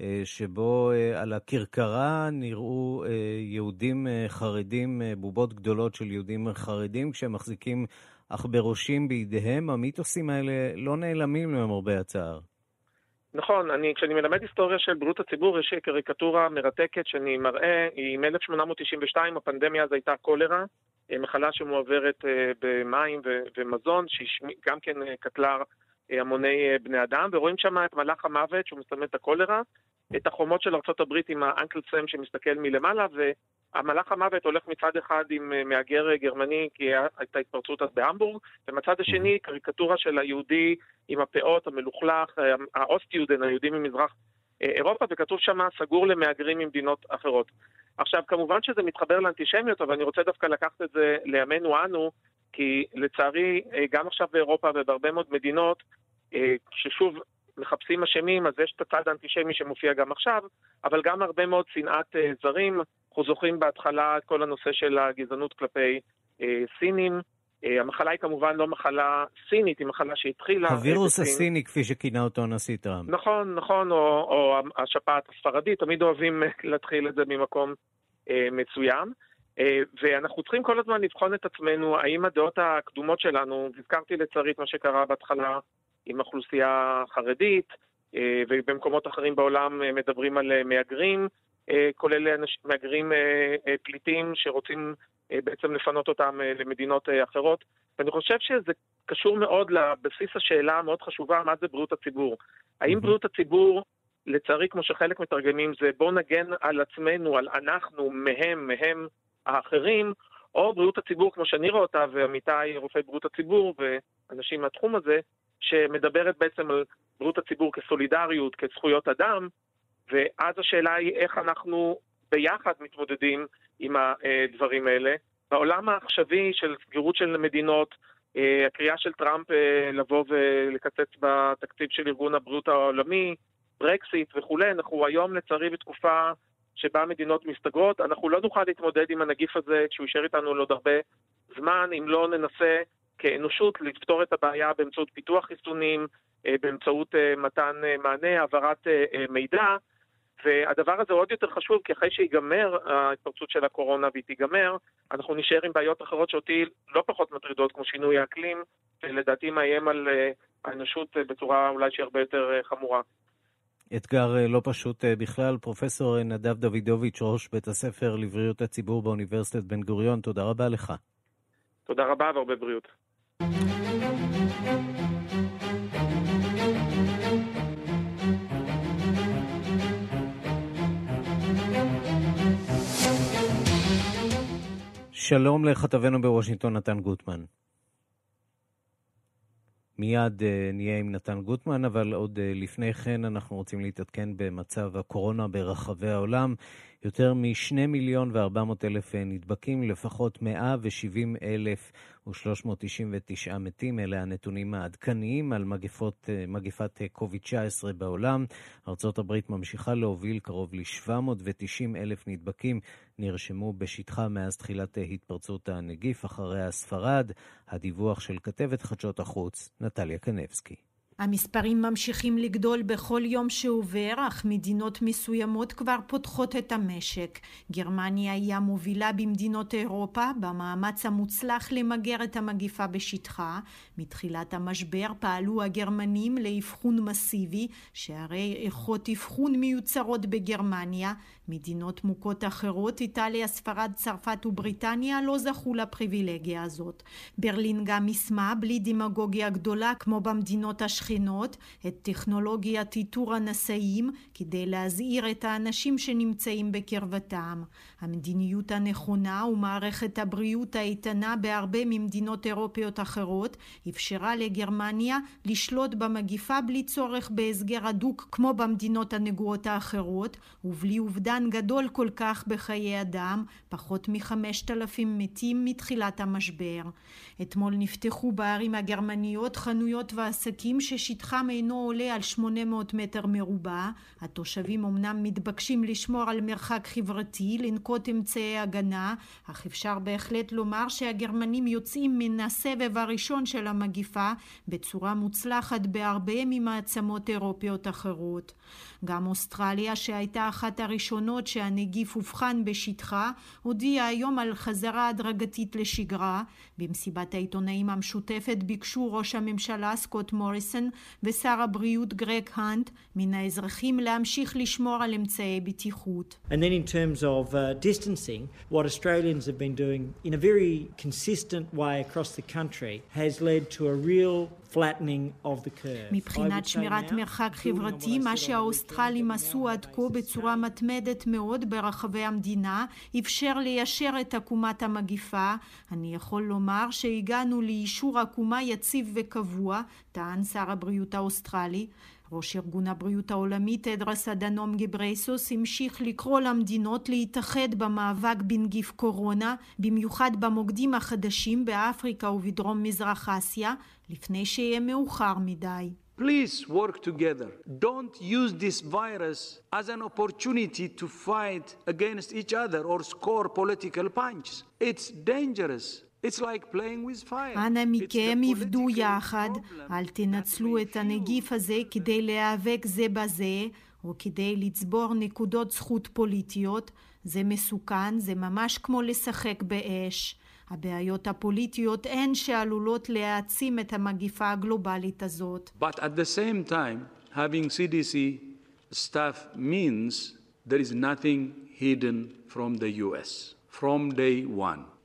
[0.00, 7.32] אה, שבו אה, על הכרכרה נראו אה, יהודים חרדים, בובות גדולות של יהודים חרדים, כשהם
[7.32, 7.86] מחזיקים
[8.28, 12.40] עכברושים בידיהם, המיתוסים האלה לא נעלמים למרבה הצער.
[13.36, 19.36] נכון, אני, כשאני מלמד היסטוריה של בריאות הציבור, יש קריקטורה מרתקת שאני מראה, היא מ-1892,
[19.36, 20.64] הפנדמיה אז הייתה קולרה,
[21.12, 23.20] אה, מחלה שמועברת אה, במים
[23.56, 25.58] ומזון, שהיא גם כן אה, קטלה
[26.10, 29.62] המוני בני אדם, ורואים שם את מלאך המוות שהוא מסתמן את הקולרה,
[30.16, 33.06] את החומות של ארה"ב עם האנקל סם שמסתכל מלמעלה,
[33.74, 36.84] המלאך המוות הולך מצד אחד עם אה, מהגר אה, גרמני, כי
[37.18, 40.76] הייתה התפרצות אז בהמבורג, ומצד השני קריקטורה של היהודי
[41.08, 44.14] עם הפאות, המלוכלך, אה, האוסט-יודן, היהודי ממזרח
[44.60, 47.50] אירופה, וכתוב שם סגור למהגרים ממדינות אחרות.
[47.98, 52.10] עכשיו, כמובן שזה מתחבר לאנטישמיות, אבל אני רוצה דווקא לקחת את זה לימינו אנו,
[52.52, 55.82] כי לצערי, גם עכשיו באירופה ובהרבה מאוד מדינות,
[56.70, 57.18] ששוב,
[57.58, 60.42] מחפשים אשמים, אז יש את הצד האנטישמי שמופיע גם עכשיו,
[60.84, 62.80] אבל גם הרבה מאוד שנאת זרים.
[63.08, 66.00] אנחנו זוכרים בהתחלה את כל הנושא של הגזענות כלפי
[66.42, 67.20] אה, סינים.
[67.64, 70.68] אה, המחלה היא כמובן לא מחלה סינית, היא מחלה שהתחילה...
[70.68, 73.08] הווירוס הסיני, כפי שכינה אותו הנשיא טראמפ.
[73.08, 77.74] נכון, נכון, או, או השפעת הספרדית, תמיד אוהבים אה, להתחיל את זה ממקום
[78.30, 79.12] אה, מסוים.
[79.58, 84.58] אה, ואנחנו צריכים כל הזמן לבחון את עצמנו, האם הדעות הקדומות שלנו, הזכרתי לצערי את
[84.58, 85.58] מה שקרה בהתחלה
[86.06, 87.68] עם אוכלוסייה חרדית,
[88.14, 91.28] אה, ובמקומות אחרים בעולם אה, מדברים על מהגרים,
[91.70, 94.94] אה, כולל מהגרים אה, אה, פליטים שרוצים
[95.44, 97.64] בעצם לפנות אותם למדינות אחרות.
[97.98, 98.72] ואני חושב שזה
[99.06, 102.36] קשור מאוד לבסיס השאלה המאוד חשובה, מה זה בריאות הציבור.
[102.80, 103.82] האם בריאות הציבור,
[104.26, 109.06] לצערי, כמו שחלק מתרגמים, זה בואו נגן על עצמנו, על אנחנו, מהם, מהם
[109.46, 110.12] האחרים,
[110.54, 115.20] או בריאות הציבור, כמו שאני רואה אותה, ועמיתיי רופאי בריאות הציבור ואנשים מהתחום הזה,
[115.60, 116.84] שמדברת בעצם על
[117.18, 119.48] בריאות הציבור כסולידריות, כזכויות אדם,
[120.12, 121.98] ואז השאלה היא איך אנחנו
[122.30, 123.46] ביחד מתמודדים
[123.78, 125.14] עם הדברים האלה.
[125.50, 127.94] בעולם העכשווי של סגירות של מדינות,
[128.36, 133.34] אה, הקריאה של טראמפ אה, לבוא ולקצץ בתקציב של ארגון הבריאות העולמי,
[133.80, 136.30] ברקסיט וכולי, אנחנו היום לצערי בתקופה
[136.74, 140.90] שבה מדינות מסתגרות, אנחנו לא נוכל להתמודד עם הנגיף הזה כשהוא יישאר איתנו לעוד הרבה
[141.56, 142.82] זמן, אם לא ננסה
[143.18, 146.06] כאנושות לפתור את הבעיה באמצעות פיתוח חיסונים,
[146.46, 148.86] אה, באמצעות אה, מתן אה, מענה, העברת
[149.30, 149.76] מידע,
[150.44, 154.76] והדבר הזה עוד יותר חשוב, כי אחרי שיגמר ההתפרצות של הקורונה והיא תיגמר,
[155.12, 158.62] אנחנו נשאר עם בעיות אחרות שאותי לא פחות מטרידות, כמו שינוי האקלים,
[159.00, 160.08] שלדעתי מאיים על
[160.64, 163.00] האנושות בצורה אולי שהיא הרבה יותר חמורה.
[163.96, 165.56] אתגר לא פשוט בכלל.
[165.58, 170.92] פרופסור נדב דוידוביץ', ראש בית הספר לבריאות הציבור באוניברסיטת בן גוריון, תודה רבה לך.
[171.84, 173.05] תודה רבה והרבה בריאות.
[185.28, 187.44] שלום לכתבנו בוושינגטון, נתן גוטמן.
[189.98, 194.96] מיד uh, נהיה עם נתן גוטמן, אבל עוד uh, לפני כן אנחנו רוצים להתעדכן במצב
[194.96, 196.54] הקורונה ברחבי העולם.
[197.04, 201.92] יותר מ-2 מיליון ו-400 אלף אה, נדבקים, לפחות 170 אלף
[202.26, 204.00] ו-399 מתים.
[204.00, 208.44] אלה הנתונים העדכניים על מגפות, מגפת קוביד-19 בעולם.
[208.88, 212.80] ארה"ב ממשיכה להוביל קרוב ל-790 אלף נדבקים
[213.18, 217.30] נרשמו בשטחה מאז תחילת התפרצות הנגיף, אחריה ספרד.
[217.68, 220.95] הדיווח של כתבת חדשות החוץ, נטליה קנבסקי.
[221.18, 227.38] המספרים ממשיכים לגדול בכל יום שעובר, אך מדינות מסוימות כבר פותחות את המשק.
[227.72, 233.60] גרמניה היא המובילה במדינות אירופה במאמץ המוצלח למגר את המגיפה בשטחה.
[233.98, 241.12] מתחילת המשבר פעלו הגרמנים לאבחון מסיבי, שהרי איכות אבחון מיוצרות בגרמניה.
[241.48, 247.02] מדינות מוכות אחרות, איטליה, ספרד, צרפת ובריטניה, לא זכו לפריבילגיה הזאת.
[247.38, 251.05] ברלין גם יישמה, בלי דמגוגיה גדולה כמו במדינות השכנות,
[251.86, 257.62] את טכנולוגיית איתור הנשאים כדי להזהיר את האנשים שנמצאים בקרבתם.
[258.00, 263.56] המדיניות הנכונה ומערכת הבריאות האיתנה בהרבה ממדינות אירופיות אחרות
[263.88, 271.88] אפשרה לגרמניה לשלוט במגיפה בלי צורך בהסגר הדוק כמו במדינות הנגועות האחרות ובלי אובדן גדול
[271.92, 276.82] כל כך בחיי אדם, פחות מחמשת אלפים מתים מתחילת המשבר.
[277.42, 283.90] אתמול נפתחו בערים הגרמניות חנויות ועסקים ששטחם אינו עולה על 800 מטר מרובע.
[284.20, 289.14] התושבים אמנם מתבקשים לשמור על מרחק חברתי, לנקוט אמצעי הגנה,
[289.50, 294.32] אך אפשר בהחלט לומר שהגרמנים יוצאים מן הסבב הראשון של המגיפה
[294.68, 298.52] בצורה מוצלחת בהרבה ממעצמות אירופיות אחרות.
[299.04, 303.30] גם אוסטרליה שהייתה אחת הראשונות שהנגיף אובחן בשטחה
[303.62, 306.42] הודיעה היום על חזרה הדרגתית לשגרה.
[306.78, 310.85] במסיבת העיתונאים המשותפת ביקשו ראש הממשלה סקוט מוריסון
[311.23, 316.37] ושר הבריאות גרג האנט מן האזרחים להמשיך לשמור על אמצעי בטיחות.
[316.49, 320.89] And then in terms of uh, distancing, what Australians have been doing in a very
[320.97, 324.49] consistent way across the country has led to a real
[326.12, 332.86] מבחינת שמירת מרחק חברתי, מה שהאוסטרלים עשו עד כה בצורה מתמדת מאוד ברחבי המדינה,
[333.18, 335.54] אפשר ליישר את עקומת המגיפה.
[335.92, 341.86] אני יכול לומר שהגענו לאישור עקומה יציב וקבוע, טען שר הבריאות האוסטרלי.
[342.32, 350.30] ראש ארגון הבריאות העולמי טדרוס אדהנום גברייסוס המשיך לקרוא למדינות להתאחד במאבק בנגיף קורונה, במיוחד
[350.38, 353.74] במוקדים החדשים באפריקה ובדרום מזרח אסיה,
[354.10, 355.90] לפני שיהיה מאוחר מדי.
[356.18, 357.50] Please work together.
[357.78, 364.08] Don't use this virus as an opportunity to fight against each other or score political
[364.08, 364.64] points.
[364.80, 366.05] It's dangerous.
[367.56, 369.50] אנא מכם עבדו יחד,
[369.90, 373.64] אל תנצלו את הנגיף הזה כדי להיאבק זה בזה,
[374.04, 376.90] או כדי לצבור נקודות זכות פוליטיות.
[377.24, 380.36] זה מסוכן, זה ממש כמו לשחק באש.
[380.70, 385.70] הבעיות הפוליטיות הן שעלולות להעצים את המגיפה הגלובלית הזאת.
[385.80, 386.98] But at the same time,
[387.32, 388.40] having CDC
[388.92, 390.34] staff means
[390.66, 391.40] there is nothing
[391.80, 392.16] hidden
[392.48, 394.95] from the US from day one.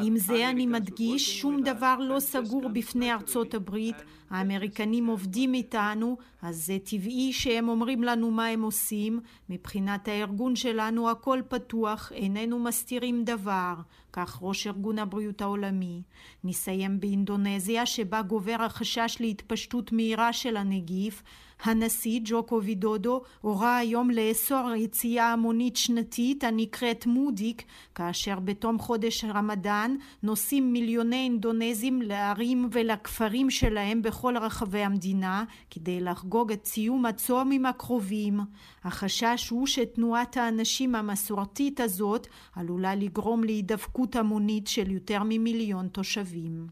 [0.00, 3.96] עם זה אני מדגיש, שום דבר לא סגור בפני ארצות הברית.
[4.30, 9.20] האמריקנים עובדים איתנו, אז זה טבעי שהם אומרים לנו מה הם עושים.
[9.48, 13.74] מבחינת הארגון שלנו הכל פתוח, איננו מסתירים דבר.
[14.12, 16.02] כך ראש ארגון הבריאות העולמי.
[16.44, 21.22] נסיים באינדונזיה, שבה גובר החשש להתפשטות מהירה של הנגיף.
[21.62, 27.62] הנשיא ג'וקו וידודו הורה היום לאסור יציאה המונית שנתית הנקראת מודיק,
[27.94, 36.52] כאשר בתום חודש רמדאן נוסעים מיליוני אינדונזים לערים ולכפרים שלהם בכל רחבי המדינה כדי לחגוג
[36.52, 38.40] את סיום הצום עם הקרובים.
[38.84, 46.66] החשש הוא שתנועת האנשים המסורתית הזאת עלולה לגרום להידבקות המונית של יותר ממיליון תושבים.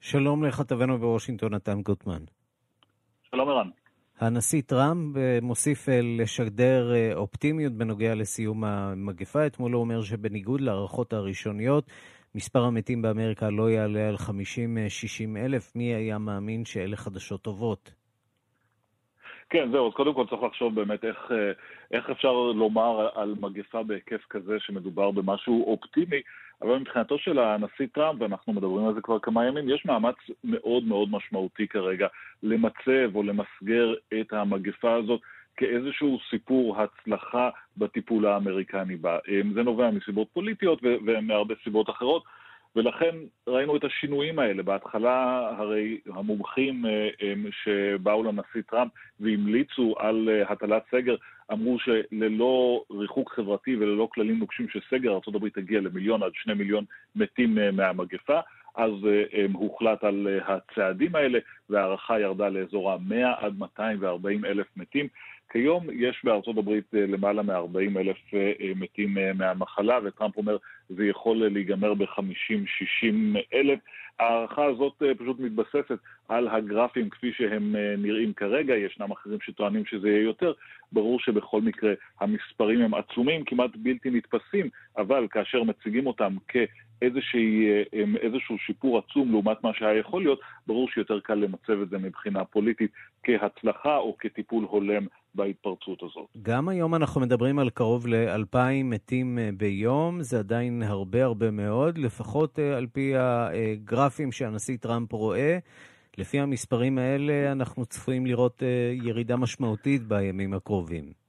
[0.00, 2.35] שלום לכתבנו בוושינגטון, נתן גוטמן.
[3.36, 3.68] שלום ערן.
[4.20, 9.46] הנשיא טראמפ אה, מוסיף אה, לשדר אה, אופטימיות בנוגע לסיום המגפה.
[9.46, 11.84] אתמול הוא אומר שבניגוד להערכות הראשוניות,
[12.34, 14.28] מספר המתים באמריקה לא יעלה על 50-60
[15.36, 15.76] אלף.
[15.76, 17.92] מי היה מאמין שאלה חדשות טובות?
[19.50, 21.18] כן, זהו, אז קודם כל צריך לחשוב באמת איך,
[21.92, 26.20] איך אפשר לומר על מגפה בהיקף כזה שמדובר במשהו אופטימי,
[26.62, 30.14] אבל מבחינתו של הנשיא טראמפ, ואנחנו מדברים על זה כבר כמה ימים, יש מאמץ
[30.44, 32.06] מאוד מאוד משמעותי כרגע
[32.42, 35.20] למצב או למסגר את המגפה הזאת
[35.56, 39.18] כאיזשהו סיפור הצלחה בטיפול האמריקני בה.
[39.54, 42.22] זה נובע מסיבות פוליטיות ומהרבה סיבות אחרות.
[42.76, 43.14] ולכן
[43.46, 44.62] ראינו את השינויים האלה.
[44.62, 47.08] בהתחלה הרי המומחים אה,
[47.50, 51.16] שבאו לנשיא טראמפ והמליצו על אה, הטלת סגר,
[51.52, 56.84] אמרו שללא ריחוק חברתי וללא כללים נוקשים של סגר, ארה"ב תגיע למיליון עד שני מיליון
[57.16, 58.40] מתים אה, מהמגפה.
[58.76, 58.92] אז
[59.52, 61.38] הוחלט על הצעדים האלה,
[61.70, 65.08] וההערכה ירדה לאזור ה-100 עד 240 אלף מתים.
[65.50, 70.56] כיום יש בארצות הברית אה, למעלה מ-40 אלף אה, אה, מתים מהמחלה, וטראמפ אומר
[70.88, 73.78] זה יכול להיגמר ב-50-60 אלף.
[74.18, 80.22] ההערכה הזאת פשוט מתבססת על הגרפים כפי שהם נראים כרגע, ישנם אחרים שטוענים שזה יהיה
[80.22, 80.52] יותר.
[80.92, 86.56] ברור שבכל מקרה המספרים הם עצומים, כמעט בלתי נתפסים, אבל כאשר מציגים אותם כ...
[87.02, 87.68] איזושהי,
[88.20, 92.44] איזשהו שיפור עצום לעומת מה שהיה יכול להיות, ברור שיותר קל למצב את זה מבחינה
[92.44, 92.90] פוליטית
[93.22, 95.06] כהצלחה או כטיפול הולם
[95.36, 96.26] בהתפרצות הזאת.
[96.42, 101.98] גם היום אנחנו מדברים על קרוב ל-2,000 מתים אה, ביום, זה עדיין הרבה הרבה מאוד,
[101.98, 105.58] לפחות אה, על פי הגרפים שהנשיא טראמפ רואה.
[106.18, 111.26] לפי המספרים האלה אנחנו צפויים לראות אה, ירידה משמעותית בימים הקרובים.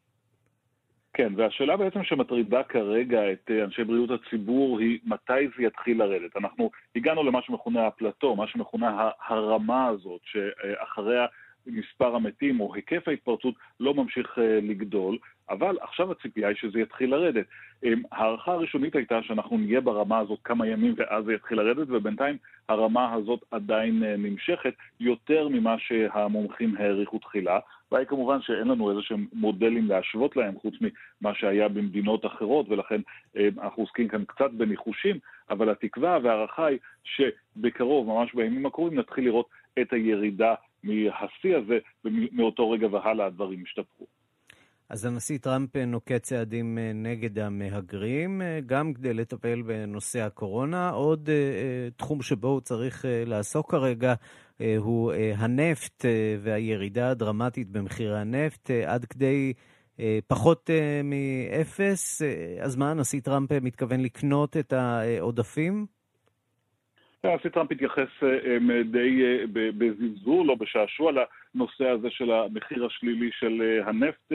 [1.13, 6.37] כן, והשאלה בעצם שמטרידה כרגע את אנשי בריאות הציבור היא מתי זה יתחיל לרדת.
[6.37, 11.25] אנחנו הגענו למה שמכונה הפלטו, מה שמכונה הרמה הזאת, שאחריה
[11.67, 15.17] מספר המתים או היקף ההתפרצות לא ממשיך אה, לגדול,
[15.49, 17.45] אבל עכשיו הציפייה היא שזה יתחיל לרדת.
[17.83, 22.37] אמ, ההערכה הראשונית הייתה שאנחנו נהיה ברמה הזאת כמה ימים ואז זה יתחיל לרדת, ובינתיים
[22.69, 27.59] הרמה הזאת עדיין אה, נמשכת יותר ממה שהמומחים העריכו תחילה.
[27.87, 32.65] הבעיה היא כמובן שאין לנו איזה שהם מודלים להשוות להם חוץ ממה שהיה במדינות אחרות,
[32.69, 33.01] ולכן
[33.35, 39.23] אמ, אנחנו עוסקים כאן קצת בניחושים, אבל התקווה וההערכה היא שבקרוב, ממש בימים הקרובים, נתחיל
[39.23, 39.47] לראות
[39.81, 40.53] את הירידה
[40.87, 44.07] מהשיא הזה, ומאותו רגע והלאה הדברים השתפרו.
[44.89, 50.89] אז הנשיא טראמפ נוקט צעדים אה, נגד המהגרים, אה, גם כדי לטפל בנושא הקורונה.
[50.89, 54.13] עוד uh, תחום שבו הוא צריך לעסוק כרגע
[54.77, 56.05] הוא הנפט
[56.41, 59.53] והירידה הדרמטית במחירי הנפט, עד כדי
[60.27, 60.69] פחות
[61.03, 62.21] מאפס.
[62.61, 65.96] אז מה, הנשיא טראמפ מתכוון לקנות את העודפים?
[67.33, 73.61] הנשיא טראמפ התייחס אה, די אה, בזלזול או בשעשוע לנושא הזה של המחיר השלילי של
[73.61, 74.31] אה, הנפט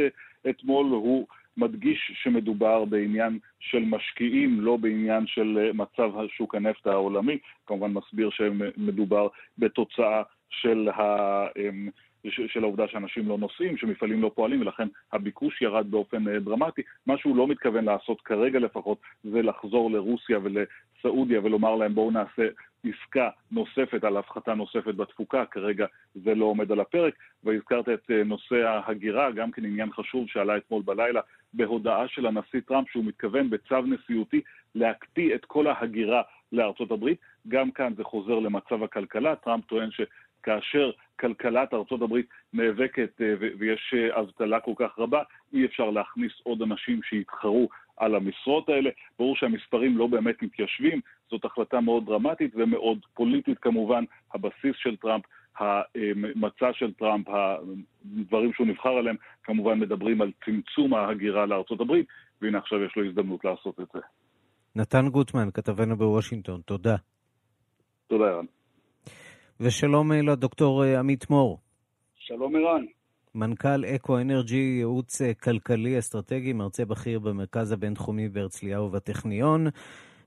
[0.51, 0.87] אתמול.
[0.87, 1.27] הוא
[1.57, 7.39] מדגיש שמדובר בעניין של משקיעים, לא בעניין של מצב שוק הנפט העולמי.
[7.67, 9.29] כמובן מסביר שמדובר
[9.59, 11.47] בתוצאה של ה...
[12.31, 16.83] של העובדה שאנשים לא נוסעים, שמפעלים לא פועלים, ולכן הביקוש ירד באופן דרמטי.
[17.07, 22.49] מה שהוא לא מתכוון לעשות כרגע לפחות, זה לחזור לרוסיה ולסעודיה ולומר להם בואו נעשה
[22.85, 28.25] עסקה נוספת על הפחתה נוספת בתפוקה, כרגע זה לא עומד על הפרק, והזכרת את אה,
[28.25, 31.21] נושא ההגירה, גם כן עניין חשוב שעלה אתמול בלילה,
[31.55, 34.41] בהודעה של הנשיא טראמפ שהוא מתכוון בצו נשיאותי
[34.75, 39.91] להקפיא את כל ההגירה לארצות הברית, גם כאן זה חוזר למצב הכלכלה, טראמפ טוען
[40.43, 46.33] שכאשר כלכלת ארצות הברית נאבקת אה, ויש אה, אבטלה כל כך רבה, אי אפשר להכניס
[46.43, 48.91] עוד אנשים שיתחרו על המשרות האלה.
[49.19, 51.01] ברור שהמספרים לא באמת מתיישבים,
[51.31, 54.05] זאת החלטה מאוד דרמטית ומאוד פוליטית כמובן.
[54.35, 55.25] הבסיס של טראמפ,
[55.57, 62.07] המצע של טראמפ, הדברים שהוא נבחר עליהם, כמובן מדברים על צמצום ההגירה לארצות הברית,
[62.43, 64.01] והנה עכשיו יש לו הזדמנות לעשות את זה.
[64.77, 66.97] נתן גוטמן, כתבנו בוושינגטון, תודה.
[68.09, 68.45] תודה, ערן.
[69.63, 71.59] ושלום אה, לדוקטור אה, עמית מור.
[72.19, 72.85] שלום ערן.
[73.35, 79.67] מנכ"ל אקו אנרג'י, ייעוץ אה, כלכלי אסטרטגי, מרצה בכיר במרכז הבינתחומי בהרצליה ובטכניון.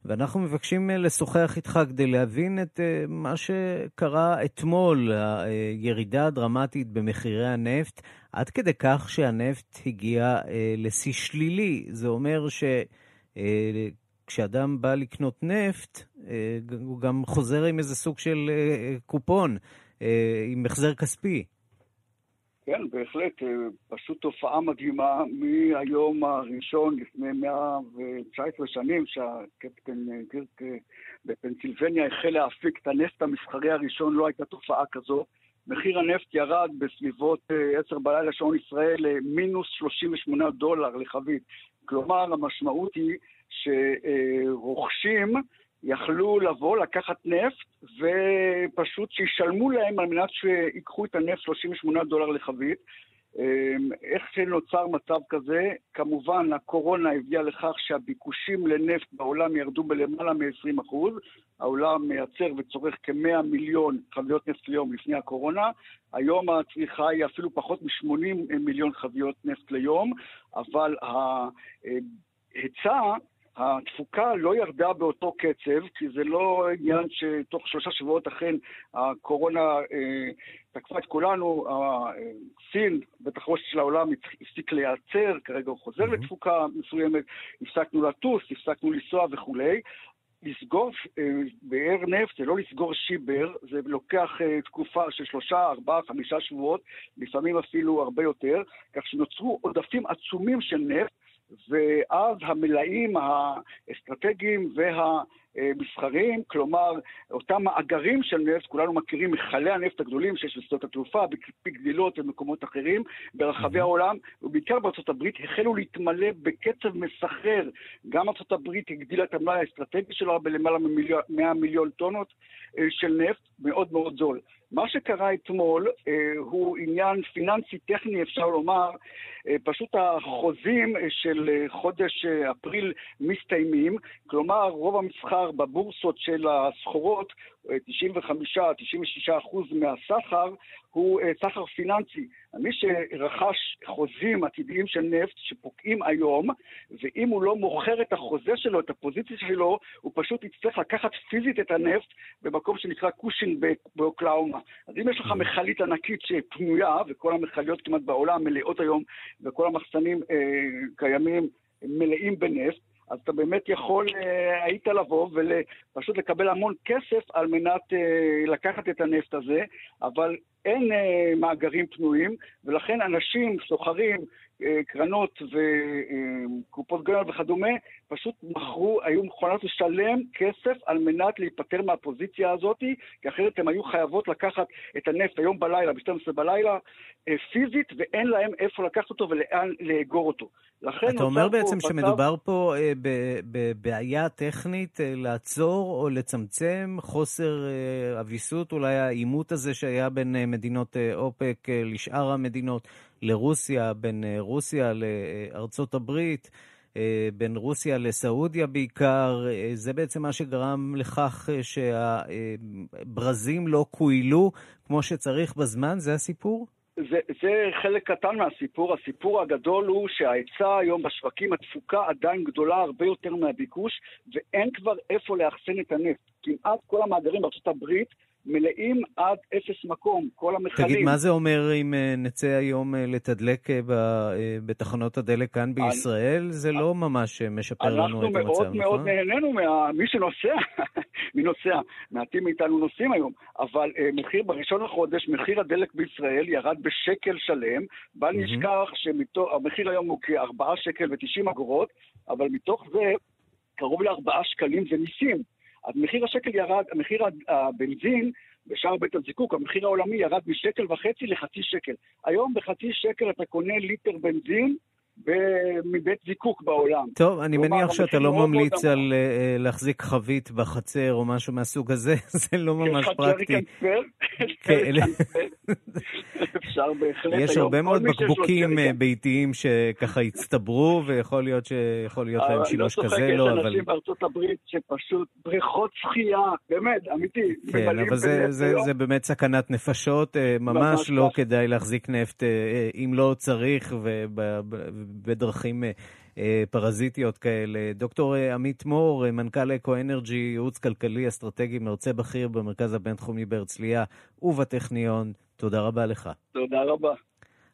[0.06, 8.50] ואנחנו מבקשים לשוחח איתך כדי להבין את מה שקרה אתמול, הירידה הדרמטית במחירי הנפט, עד
[8.50, 10.40] כדי כך שהנפט הגיע
[10.78, 11.86] לשיא שלילי.
[11.90, 12.64] זה אומר ש...
[14.28, 16.00] כשאדם בא לקנות נפט,
[16.82, 18.50] הוא גם חוזר עם איזה סוג של
[19.06, 19.58] קופון,
[20.52, 21.44] עם החזר כספי.
[22.66, 23.34] כן, בהחלט,
[23.88, 29.98] פשוט תופעה מדהימה מהיום הראשון לפני 119 שנים שהקפטן
[30.32, 30.62] קירק
[31.26, 35.26] בפנסילבניה החל להפיק את הנפט המסחרי הראשון, לא הייתה תופעה כזו.
[35.68, 37.40] מחיר הנפט ירד בסביבות
[37.86, 41.44] 10 בלילה שעון ישראל למינוס 38 דולר לחבית.
[41.86, 43.14] כלומר, המשמעות היא
[43.50, 45.34] שרוכשים
[45.84, 52.78] יכלו לבוא, לקחת נפט, ופשוט שישלמו להם על מנת שיקחו את הנפט 38 דולר לחבית.
[54.04, 55.72] איך שנוצר מצב כזה?
[55.93, 60.96] כמובן, הקורונה הביאה לכך שהביקושים לנפט בעולם ירדו בלמעלה מ-20%.
[61.60, 65.72] העולם מייצר וצורך כ-100 מיליון חביות נפט ליום לפני הקורונה.
[66.14, 70.14] היום הצריכה היא אפילו פחות מ-80 מיליון חביות נפט ליום,
[70.56, 73.02] אבל ההיצע
[73.58, 78.56] התפוקה לא ירדה באותו קצב, כי זה לא עניין שתוך שלושה שבועות אכן
[78.93, 80.30] הקורונה אה,
[80.72, 81.66] תקפה את כולנו,
[82.72, 84.10] סין, בטח ראש של העולם,
[84.41, 86.08] הפסיק לייצר, כרגע הוא חוזר mm-hmm.
[86.08, 87.24] לתפוקה מסוימת,
[87.62, 89.82] הפסקנו לטוס, הפסקנו לנסוע וכולי.
[90.45, 91.24] לסגור אה,
[91.62, 96.82] באר נפט זה לא לסגור שיבר, זה לוקח אה, תקופה של שלושה, ארבעה, חמישה שבועות,
[97.18, 98.62] לפעמים אפילו הרבה יותר,
[98.93, 101.12] כך שנוצרו עודפים עצומים של נפט,
[101.70, 104.74] ואז המלאים האסטרטגיים
[105.56, 106.91] והמסחריים, כלומר,
[107.32, 111.24] אותם מאגרים של נפט, כולנו מכירים מכלי הנפט הגדולים שיש בשדות התעופה,
[111.68, 113.03] גדילות ובמקומות אחרים
[113.34, 117.70] ברחבי העולם, ובעיקר בארצות הברית, החלו להתמלא בקצב מסחרר.
[118.10, 122.34] גם ארצות הברית הגדילה את המלאי האסטרטגי שלה בלמעלה מ-100 מיליון טונות
[122.78, 124.39] אה, של נפט, מאוד מאוד זול.
[124.72, 128.91] מה שקרה אתמול אה, הוא עניין פיננסי טכני, אפשר לומר.
[129.47, 133.97] אה, פשוט החוזים של אה, חודש אה, אפריל מסתיימים,
[134.28, 137.34] כלומר רוב המסחר בבורסות של הסחורות
[137.68, 137.70] 95-96%
[139.72, 140.54] מהסחר
[140.91, 142.28] הוא סחר פיננסי.
[142.54, 146.50] מי שרכש חוזים עתידיים של נפט שפוקעים היום,
[147.02, 151.60] ואם הוא לא מוכר את החוזה שלו, את הפוזיציה שלו, הוא פשוט יצטרך לקחת פיזית
[151.60, 152.08] את הנפט
[152.41, 153.60] במקום שנקרא קושין
[153.96, 154.60] באוקלאומה.
[154.88, 159.04] אז אם יש לך מכלית ענקית שפנויה, וכל המכליות כמעט בעולם מלאות היום,
[159.43, 160.36] וכל המחסנים אה,
[160.96, 161.48] קיימים
[161.84, 162.80] מלאים בנפט,
[163.10, 165.30] אז אתה באמת יכול, אה, היית לבוא
[165.95, 169.64] ופשוט לקבל המון כסף על מנת אה, לקחת את הנפט הזה,
[170.01, 170.36] אבל
[170.66, 172.36] אין אה, מאגרים פנויים,
[172.66, 174.18] ולכן אנשים, סוחרים,
[174.88, 177.68] קרנות וקופות גנל וכדומה,
[178.08, 182.78] פשוט מכרו, היו מוכנות לשלם כסף על מנת להיפטר מהפוזיציה הזאת,
[183.22, 186.78] כי אחרת הן היו חייבות לקחת את הנפט היום בלילה, ב-12 בלילה,
[187.28, 190.49] אה, פיזית, ואין להם איפה לקחת אותו ולאן לאגור אותו.
[191.10, 192.91] אתה אומר בעצם פה שמדובר פה אה,
[193.51, 200.45] בבעיה טכנית אה, לעצור או לצמצם חוסר אה, אביסות, אולי העימות הזה שהיה בין אה,
[200.45, 202.88] מדינות אה, אופק אה, לשאר המדינות,
[203.26, 206.50] לרוסיה, בין אה, רוסיה לארצות הברית.
[206.98, 214.52] אה, בין רוסיה לסעודיה בעיקר, אה, זה בעצם מה שגרם לכך שהברזים לא קוילו
[214.88, 216.00] כמו שצריך בזמן?
[216.00, 216.68] זה הסיפור?
[216.96, 218.94] זה, זה חלק קטן מהסיפור.
[218.94, 223.94] הסיפור הגדול הוא שההיצע היום בשווקים, התפוקה עדיין גדולה הרבה יותר מהביקוש,
[224.34, 226.30] ואין כבר איפה לאחסן את הנפט.
[226.44, 228.08] כמעט כל המאגרים בארצות הברית
[228.46, 230.88] מלאים עד אפס מקום, כל המכלים.
[230.88, 233.80] תגיד, מה זה אומר אם אה, נצא היום אה, לתדלק אה,
[234.66, 236.43] בתחנות הדלק כאן בישראל?
[236.43, 238.66] אני, זה לא ממש משפר לנו את המצב, נכון?
[238.66, 240.56] אנחנו מאוד מאוד נהנינו ממי שנוסע,
[241.36, 241.80] מי נוסע?
[242.12, 247.82] מעטים מאיתנו נוסעים היום, אבל מחיר, בראשון לחודש, מחיר הדלק בישראל ירד בשקל שלם,
[248.16, 251.89] בל נשכח שהמחיר היום הוא כ-4 שקל ו-90 אגורות,
[252.30, 253.14] אבל מתוך זה
[253.76, 255.55] קרוב ל-4 שקלים זה מיסים.
[255.88, 258.32] אז מחיר השקל ירד, מחיר הבנזין
[258.68, 261.94] בשער בית הזיקוק, המחיר העולמי ירד משקל וחצי לחצי שקל.
[262.26, 264.76] היום בחצי שקל אתה קונה ליטר בנזין
[265.86, 267.05] מבית זיקוק בעולם.
[267.16, 272.16] טוב, אני מניח שאתה לא ממליץ על uh, להחזיק חבית בחצר או משהו מהסוג הזה,
[272.43, 273.53] זה לא ממש פרקטי.
[274.61, 274.91] כן,
[276.57, 277.34] אפשר בהחלט.
[277.39, 283.36] יש הרבה מאוד בקבוקים אה, ביתיים שככה הצטברו, ויכול להיות שיכול להיות להם שימוש כזה,
[283.38, 283.59] לא, אבל...
[283.59, 286.39] יש אנשים בארצות הברית שפשוט בריכות שחייה,
[286.70, 287.53] באמת, אמיתי.
[287.72, 288.16] כן, אבל
[288.86, 292.43] זה באמת סכנת נפשות, אה, ממש לא כדאי להחזיק נפט
[292.95, 293.93] אם לא צריך,
[295.08, 295.84] בדרכים
[296.72, 297.80] פרזיטיות כאלה.
[297.95, 304.03] דוקטור עמית מור, מנכ"ל אקו אנרג'י, ייעוץ כלכלי אסטרטגי, מרצה בכיר במרכז הבינתחומי בהרצליה
[304.41, 306.30] ובטכניון, תודה רבה לך.
[306.53, 307.14] תודה רבה.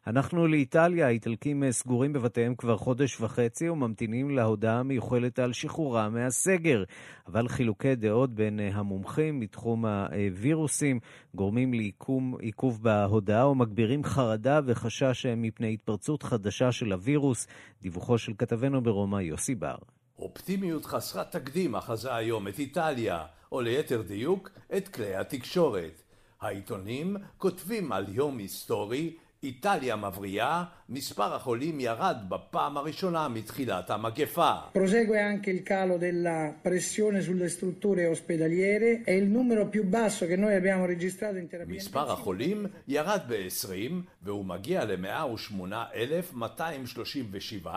[0.06, 6.84] אנחנו לאיטליה, האיטלקים סגורים בבתיהם כבר חודש וחצי וממתינים להודעה המיוחלת על שחרורם מהסגר.
[7.26, 11.00] אבל חילוקי דעות בין המומחים מתחום הווירוסים
[11.34, 17.46] גורמים לעיכוב בהודעה ומגבירים חרדה וחשש מפני התפרצות חדשה של הווירוס.
[17.82, 19.76] דיווחו של כתבנו ברומא יוסי בר.
[20.18, 26.02] אופטימיות חסרת תקדים אחזה היום את איטליה, או ליתר דיוק, את כלי התקשורת.
[26.40, 34.52] העיתונים כותבים על יום היסטורי איטליה מבריאה, מספר החולים ירד בפעם הראשונה מתחילת המגפה.
[34.74, 40.36] Prosegue anche il calo della pressione sulle strutture ospedaliere e il numero più basso che
[40.36, 47.68] noi abbiamo registrato in terapia מספר החולים ירד ב-20 והוא מגיע ל-108,237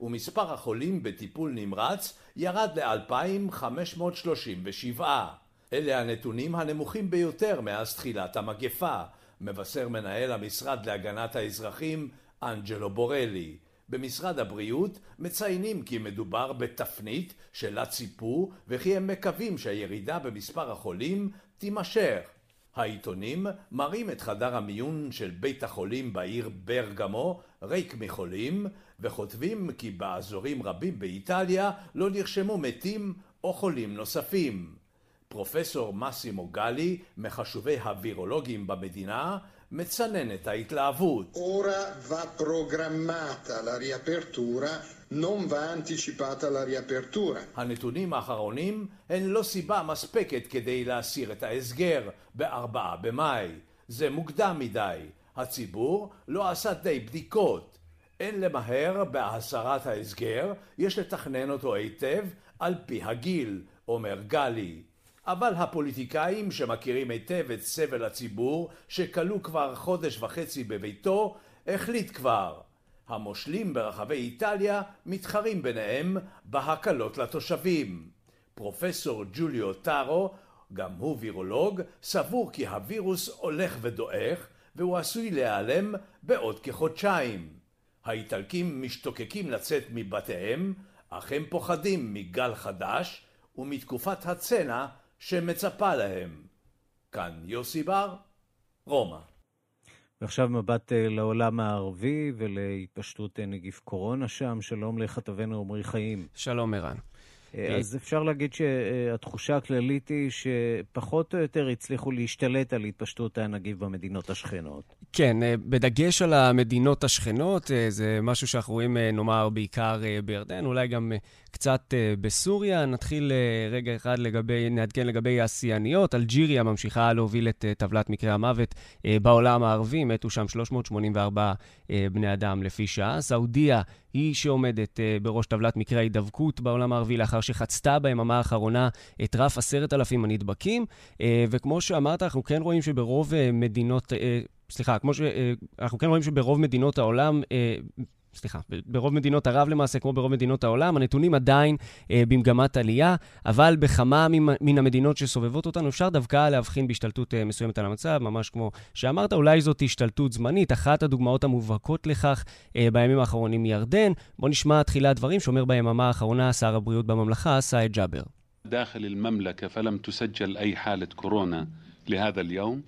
[0.00, 5.00] ומספר החולים בטיפול נמרץ ירד ל-2,537.
[5.72, 9.02] אלה הנתונים הנמוכים ביותר מאז תחילת המגפה.
[9.40, 12.08] מבשר מנהל המשרד להגנת האזרחים
[12.42, 13.56] אנג'לו בורלי.
[13.88, 22.20] במשרד הבריאות מציינים כי מדובר בתפנית שלה ציפו וכי הם מקווים שהירידה במספר החולים תימשך.
[22.74, 28.66] העיתונים מראים את חדר המיון של בית החולים בעיר ברגמו ריק מחולים
[29.00, 33.14] וכותבים כי באזורים רבים באיטליה לא נרשמו מתים
[33.44, 34.83] או חולים נוספים.
[35.34, 39.38] פרופסור מסימו גלי, מחשובי הווירולוגים במדינה,
[39.72, 41.34] מצנן את ההתלהבות.
[41.34, 44.70] Ora va programmata la riapertura,
[45.10, 47.40] non va anticipata la riapertura.
[47.56, 53.48] הנתונים האחרונים הן לא סיבה מספקת כדי להסיר את ההסגר בארבעה במאי.
[53.88, 55.00] זה מוקדם מדי.
[55.36, 57.78] הציבור לא עשה די בדיקות.
[58.20, 62.24] אין למהר בהסרת ההסגר, יש לתכנן אותו היטב
[62.58, 64.82] על פי הגיל, אומר גלי.
[65.26, 72.60] אבל הפוליטיקאים שמכירים היטב את סבל הציבור, שכלוא כבר חודש וחצי בביתו, החליט כבר.
[73.08, 78.08] המושלים ברחבי איטליה מתחרים ביניהם בהקלות לתושבים.
[78.54, 80.34] פרופסור ג'וליו טארו,
[80.72, 87.48] גם הוא וירולוג, סבור כי הווירוס הולך ודועך והוא עשוי להיעלם בעוד כחודשיים.
[88.04, 90.74] האיטלקים משתוקקים לצאת מבתיהם,
[91.10, 93.24] אך הם פוחדים מגל חדש
[93.58, 94.86] ומתקופת הצנע
[95.26, 96.30] שמצפה להם.
[97.12, 98.14] כאן יוסי בר,
[98.86, 99.18] רומא.
[100.20, 104.58] ועכשיו מבט לעולם הערבי ולהתפשטות נגיף קורונה שם.
[104.60, 106.26] שלום לכתבנו עמרי חיים.
[106.34, 106.96] שלום ערן.
[107.78, 114.30] אז אפשר להגיד שהתחושה הכללית היא שפחות או יותר הצליחו להשתלט על התפשטות הנגיף במדינות
[114.30, 114.94] השכנות.
[115.12, 115.36] כן,
[115.68, 121.12] בדגש על המדינות השכנות, זה משהו שאנחנו רואים, נאמר, בעיקר בירדן, אולי גם
[121.54, 122.86] קצת בסוריה.
[122.86, 123.32] נתחיל
[123.70, 126.14] רגע אחד לגבי, נעדכן לגבי השיאניות.
[126.14, 128.74] אלג'יריה ממשיכה להוביל את טבלת מקרי המוות
[129.22, 131.52] בעולם הערבי, מתו שם 384
[132.12, 133.20] בני אדם לפי שעה.
[133.20, 133.82] סעודיה
[134.14, 138.88] היא שעומדת בראש טבלת מקרי ההידבקות בעולם הערבי, לאחר שחצתה ביממה האחרונה
[139.24, 140.86] את רף עשרת אלפים הנדבקים.
[141.50, 144.12] וכמו שאמרת, אנחנו כן רואים שברוב מדינות,
[144.70, 147.42] סליחה, כמו שאנחנו כן רואים שברוב מדינות העולם,
[148.33, 151.77] סליחה, ברוב מדינות ערב למעשה, כמו ברוב מדינות העולם, הנתונים עדיין
[152.11, 153.15] אה, במגמת עלייה,
[153.45, 154.27] אבל בכמה
[154.61, 159.33] מן המדינות שסובבות אותנו אפשר דווקא להבחין בהשתלטות אה, מסוימת על המצב, ממש כמו שאמרת,
[159.33, 160.71] אולי זאת השתלטות זמנית.
[160.71, 162.43] אחת הדוגמאות המובהקות לכך
[162.75, 164.11] אה, בימים האחרונים מירדן.
[164.39, 168.23] בואו נשמע תחילת דברים שאומר ביממה האחרונה שר הבריאות בממלכה, סאיד ג'אבר.
[168.65, 171.67] داخل المملكة فلم تسجل أي حالة كورونا
[172.07, 172.81] لهذا اليوم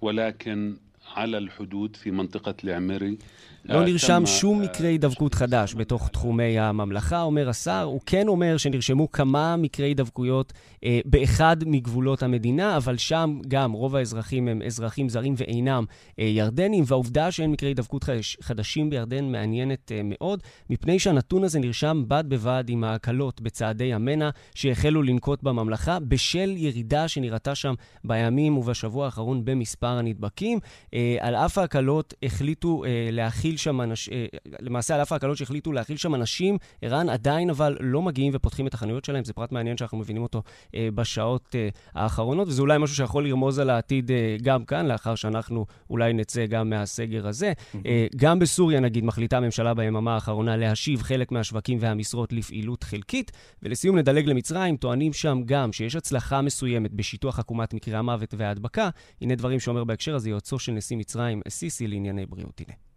[0.00, 0.76] ولكن
[1.16, 3.18] على الحدود في منطقة العمري
[3.65, 7.81] לא נרשם שום מקרה הידבקות חדש בתוך תחומי הממלכה, אומר השר.
[7.81, 10.53] הוא כן אומר שנרשמו כמה מקרי הידבקויות
[10.83, 15.85] אה, באחד מגבולות המדינה, אבל שם גם רוב האזרחים הם אזרחים זרים ואינם
[16.19, 20.39] אה, ירדנים, והעובדה שאין מקרי הידבקות חדש, חדשים בירדן מעניינת אה, מאוד,
[20.69, 27.07] מפני שהנתון הזה נרשם בד בבד עם ההקלות בצעדי המנע שהחלו לנקוט בממלכה, בשל ירידה
[27.07, 30.59] שנראתה שם בימים ובשבוע האחרון במספר הנדבקים.
[30.93, 34.13] אה, על אף ההקלות החליטו אה, להכיל שם אנשים,
[34.59, 38.73] למעשה על אף ההקלות שהחליטו להכיל שם אנשים, ערן עדיין אבל לא מגיעים ופותחים את
[38.73, 40.43] החנויות שלהם, זה פרט מעניין שאנחנו מבינים אותו
[40.75, 45.15] אה, בשעות אה, האחרונות, וזה אולי משהו שיכול לרמוז על העתיד אה, גם כאן, לאחר
[45.15, 47.53] שאנחנו אולי נצא גם מהסגר הזה.
[47.53, 47.77] Mm-hmm.
[47.85, 53.31] אה, גם בסוריה, נגיד, מחליטה הממשלה ביממה האחרונה להשיב חלק מהשווקים והמשרות לפעילות חלקית,
[53.63, 58.89] ולסיום נדלג למצרים, טוענים שם גם שיש הצלחה מסוימת בשיטוח עקומת מקרי המוות וההדבקה.
[59.21, 62.61] הנה דברים שאומר בהקשר הזה יועצו של נשיא מצרים, סיסי לענייני בריאות.
[62.67, 62.92] הנה.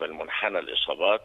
[0.00, 1.22] بالنسبة لمنحنى الإصابات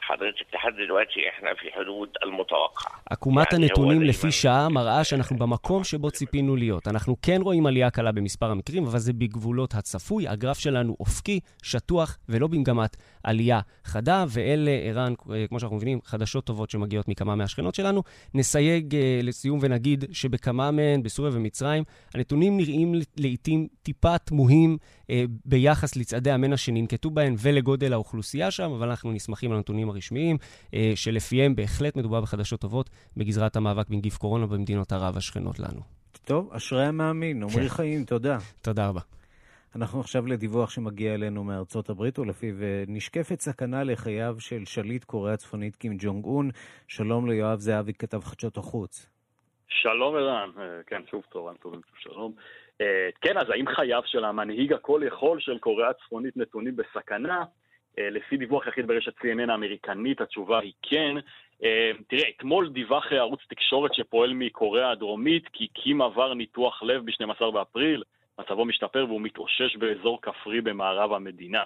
[0.00, 2.90] حضرتك لحد دلوقتي احنا في حدود المتوقع.
[3.10, 6.88] עקומת يعني הנתונים هو לפי שעה מראה שאנחנו במקום שבו ציפינו להיות.
[6.88, 10.28] אנחנו כן רואים עלייה קלה במספר המקרים, אבל זה בגבולות הצפוי.
[10.28, 16.44] הגרף שלנו אופקי, שטוח ולא במגמת עלייה חדה, ואלה, ערן, אה, כמו שאנחנו מבינים, חדשות
[16.44, 18.02] טובות שמגיעות מכמה מהשכנות שלנו.
[18.34, 21.84] נסייג אה, לסיום ונגיד שבכמה מהן, בסוריה ומצרים,
[22.14, 25.01] הנתונים נראים לעיתים טיפה תמוהים אה,
[25.45, 30.37] ביחס לצעדי המנע שננקטו בהן ולגודל האוכלוסייה שם, אבל אנחנו נסמכים על הנתונים הרשמיים,
[30.73, 35.81] אה, שלפיהם בהחלט מדובר בחדשות טובות בגזרת המאבק בנגיף קורונה במדינות ערב השכנות לנו.
[36.25, 37.67] טוב, אשרי המאמין, עמרי כן.
[37.67, 38.37] חיים, תודה.
[38.61, 39.01] תודה רבה.
[39.75, 45.33] אנחנו עכשיו לדיווח שמגיע אלינו מארצות הברית, ולפיו אה, נשקפת סכנה לחייו של שליט קוריאה
[45.33, 46.49] הצפונית קים ג'ונג און.
[46.87, 49.09] שלום ליואב זהבי, כתב חדשות החוץ.
[49.67, 52.33] שלום ערן, אה, כן, שוב צהריים טובים, שוב שלום.
[52.81, 57.43] אה, כן, אז האם חייו של המנהיג הכל יכול של קוריאה הצפונית נתונים בסכנה?
[57.99, 61.15] אה, לפי דיווח יחיד ברשת CNN האמריקנית, התשובה היא כן.
[61.63, 67.51] אה, תראה, אתמול דיווח ערוץ תקשורת שפועל מקוריאה הדרומית כי קים עבר ניתוח לב ב-12
[67.51, 68.03] באפריל,
[68.39, 71.63] מצבו משתפר והוא מתאושש באזור כפרי במערב המדינה.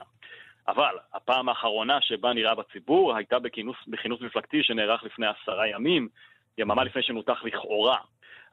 [0.67, 6.07] אבל הפעם האחרונה שבה נראה בציבור הייתה בכינוס, בכינוס מפלגתי שנערך לפני עשרה ימים,
[6.57, 7.97] יממה לפני שנותח לכאורה.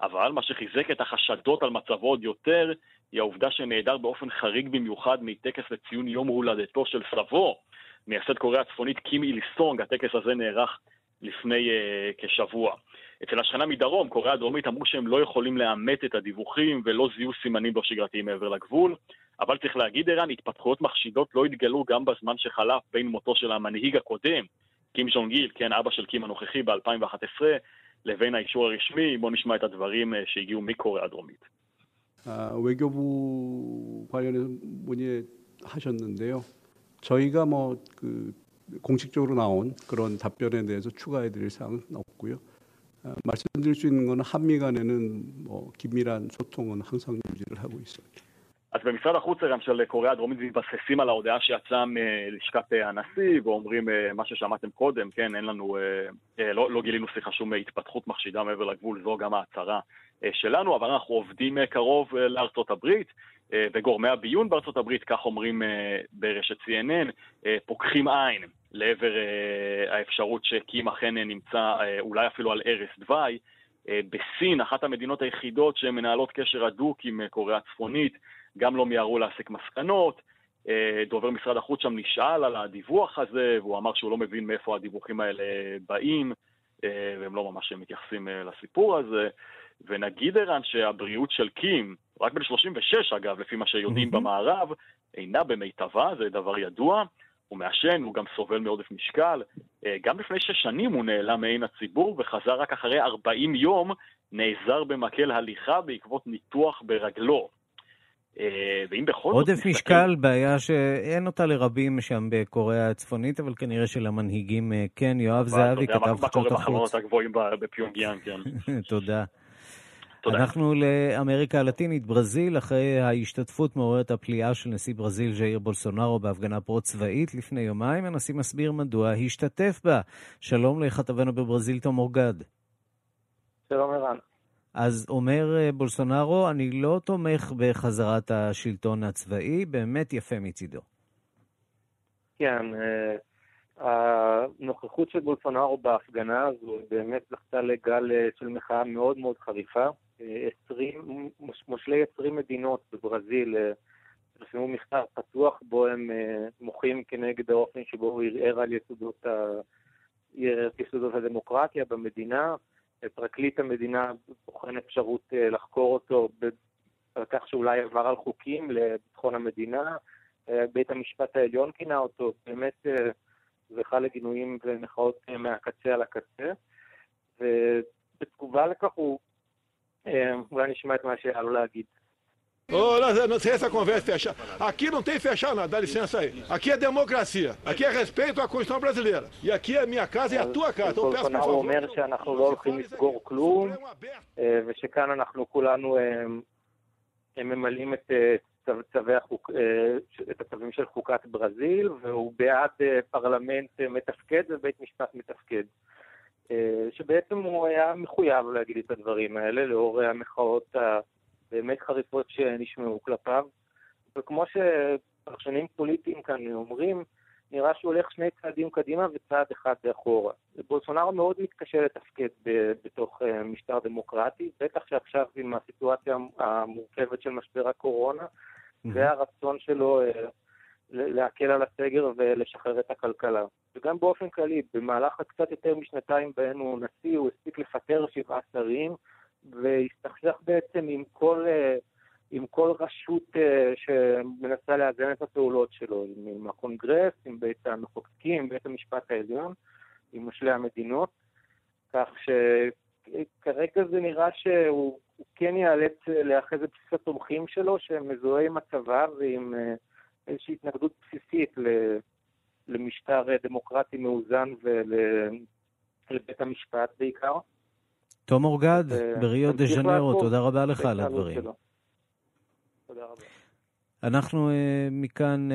[0.00, 2.72] אבל מה שחיזק את החשדות על מצבו עוד יותר,
[3.12, 7.58] היא העובדה שנעדר באופן חריג במיוחד מטקס לציון יום הולדתו של סבו,
[8.06, 10.78] מייסד קוריאה הצפונית קים איליסונג, הטקס הזה נערך
[11.22, 12.74] לפני uh, כשבוע.
[13.22, 17.72] אצל השכנה מדרום, קוריאה הדרומית אמרו שהם לא יכולים לאמת את הדיווחים ולא זיהו סימנים
[17.76, 18.94] לא שגרתיים מעבר לגבול,
[19.40, 23.96] אבל צריך להגיד, ערן, התפתחויות מחשידות לא התגלו גם בזמן שחלף בין מותו של המנהיג
[23.96, 24.44] הקודם,
[24.94, 27.42] קים ז'ונג כן, אבא של קים הנוכחי ב-2011,
[28.05, 29.17] לבין האישור הרשמי.
[29.17, 31.43] בואו נשמע את הדברים אה, שהגיעו מקוריאה הדרומית.
[32.25, 36.43] 아, 외교부 관련해서 문의하셨는데요.
[37.01, 38.33] 저희가 뭐 그
[38.81, 42.39] 공식적으로 나온 그런 답변에 대해서 추가해드릴 사항은 없고요.
[43.03, 48.21] 아, 말씀드릴 수 있는 것은 한미 간에는 뭐 긴밀한 소통은 항상 유지를 하고 있습니다.
[48.74, 53.88] אז במשרד החוץ ערן של קוריאה הדרומית מתבססים על ההודעה שיצאה מלשכת אה, הנשיא ואומרים
[53.88, 55.76] אה, מה ששמעתם קודם, כן, אין לנו,
[56.38, 59.80] אה, לא, לא גילינו סליחה שום התפתחות מחשידה מעבר לגבול, זו גם ההצהרה
[60.32, 63.06] שלנו, אבל אנחנו עובדים קרוב לארצות הברית
[63.52, 65.62] וגורמי הביון בארצות הברית, כך אומרים
[66.12, 67.10] ברשת CNN,
[67.66, 69.12] פוקחים עין לעבר
[69.88, 73.38] האפשרות שקים אכן נמצא אולי אפילו על ערש דווי.
[73.88, 78.18] בסין, אחת המדינות היחידות שמנהלות קשר הדוק עם קוריאה הצפונית,
[78.58, 80.22] גם לא מיהרו להסיק מסקנות.
[81.08, 85.20] דובר משרד החוץ שם נשאל על הדיווח הזה, והוא אמר שהוא לא מבין מאיפה הדיווחים
[85.20, 85.44] האלה
[85.88, 86.32] באים,
[86.82, 89.28] והם לא ממש מתייחסים לסיפור הזה.
[89.86, 94.12] ונגיד ערן שהבריאות של קים, רק בן 36 אגב, לפי מה שיודעים mm-hmm.
[94.12, 94.68] במערב,
[95.16, 97.04] אינה במיטבה, זה דבר ידוע.
[97.48, 99.42] הוא מעשן, הוא גם סובל מעודף משקל.
[100.02, 103.90] גם לפני שש שנים הוא נעלם מעין הציבור וחזר רק אחרי 40 יום,
[104.32, 107.48] נעזר במקל הליכה בעקבות ניתוח ברגלו.
[108.90, 109.48] ואם בכל זאת...
[109.48, 115.20] עודף משקל, בעיה שאין אותה לרבים שם בקוריאה הצפונית, אבל כנראה שלמנהיגים כן.
[115.20, 116.22] יואב זהבי כתב חדשות החוץ.
[116.22, 118.40] מה קורה בחברות הגבוהים בפיונגיאן, כן.
[118.88, 119.24] תודה.
[120.24, 120.36] תודה.
[120.36, 127.34] אנחנו לאמריקה הלטינית, ברזיל, אחרי ההשתתפות מעוררת הפליאה של נשיא ברזיל ז'איר בולסונארו בהפגנה פרו-צבאית
[127.34, 130.00] לפני יומיים, הנשיא מסביר מדוע השתתף בה.
[130.40, 132.34] שלום לכתבנו בברזיל, תום אורגד.
[133.68, 134.16] שלום ערן.
[134.74, 140.80] אז אומר בולסונארו, אני לא תומך בחזרת השלטון הצבאי, באמת יפה מצידו.
[142.38, 142.66] כן,
[143.76, 149.86] הנוכחות של בולסונארו בהפגנה הזו באמת זכתה לגל של מחאה מאוד מאוד חריפה.
[150.64, 151.30] 20,
[151.68, 153.56] מושלי 20 מדינות בברזיל
[154.38, 156.10] פרסמו מכתב פתוח בו הם
[156.60, 159.60] מוחים כנגד האופן שבו הוא ערער על יסודות, ה...
[160.78, 162.54] יסודות הדמוקרטיה במדינה.
[163.14, 164.12] פרקליט המדינה
[164.46, 166.28] בוחן אפשרות לחקור אותו
[167.14, 169.96] על כך שאולי עבר על חוקים לביטחון המדינה.
[170.72, 172.86] בית המשפט העליון כינה אותו, באמת
[173.70, 176.52] זכה לגינויים ומחאות מהקצה על הקצה.
[177.40, 179.18] ובתגובה לכך הוא,
[180.50, 181.86] אולי נשמע את מה שהיה לו להגיד.
[182.72, 184.36] Ô, não, não sei essa conversa fechada.
[184.58, 186.42] Aqui não tem fechar nada, dá licença aí.
[186.48, 187.56] Aqui é democracia.
[187.64, 189.28] Aqui é respeito à Constituição brasileira.
[189.42, 190.92] E aqui é minha casa e a tua casa.
[190.92, 191.54] Então peço por favor.
[191.54, 193.70] אומר שאנחנו לא הולכים לסגור כלום,
[194.66, 195.98] ושכאן אנחנו כולנו
[197.36, 198.10] ממלאים את
[198.92, 199.50] צווי החוק,
[200.30, 202.70] את הצווים של חוקת ברזיל, והוא בעד
[203.10, 205.64] פרלמנט מתפקד ובית משפט מתפקד.
[206.90, 210.76] שבעצם הוא היה מחויב להגיד את הדברים האלה, לאור המחאות
[211.54, 213.44] באמת חריפות שנשמעו כלפיו.
[214.18, 217.04] וכמו שפרשנים פוליטיים כאן אומרים,
[217.52, 220.32] נראה שהוא הולך שני צעדים קדימה וצעד אחד אחורה.
[220.68, 222.28] בולסונארו מאוד מתקשה לתפקד
[222.84, 228.88] בתוך אה, משטר דמוקרטי, בטח שעכשיו עם הסיטואציה המורכבת של משבר הקורונה, mm-hmm.
[228.94, 230.28] והרצון שלו אה,
[230.90, 233.44] להקל על הסגר ולשחרר את הכלכלה.
[233.76, 238.94] וגם באופן כללי, במהלך הקצת יותר משנתיים בהן הוא נשיא, הוא הספיק לפטר שבעה שרים,
[239.50, 241.44] והסתכסך בעצם עם כל...
[241.46, 241.80] Uh,
[242.30, 243.38] עם כל רשות uh,
[243.76, 249.52] שמנסה לאזן את הפעולות שלו, עם, הקונגרס, עם בית המחוקקים, עם בית המשפט העליון,
[250.12, 251.10] עם מושלי המדינות,
[251.92, 254.98] כך שכרגע זה נראה שהוא
[255.34, 259.78] כן ייאלץ לאחז את בסיס התומכים שלו, שמזוהה עם הצבא ועם uh,
[260.26, 261.54] איזושהי התנגדות בסיסית
[262.68, 267.38] למשטר דמוקרטי מאוזן ולבית המשפט בעיקר.
[268.24, 268.84] תום אורגד,
[269.20, 271.40] בריו דה ז'נרו, תודה רבה לך על הדברים.
[271.40, 271.54] שלו.
[272.86, 273.22] תודה רבה.
[274.02, 274.52] אנחנו uh,
[274.90, 275.54] מכאן uh,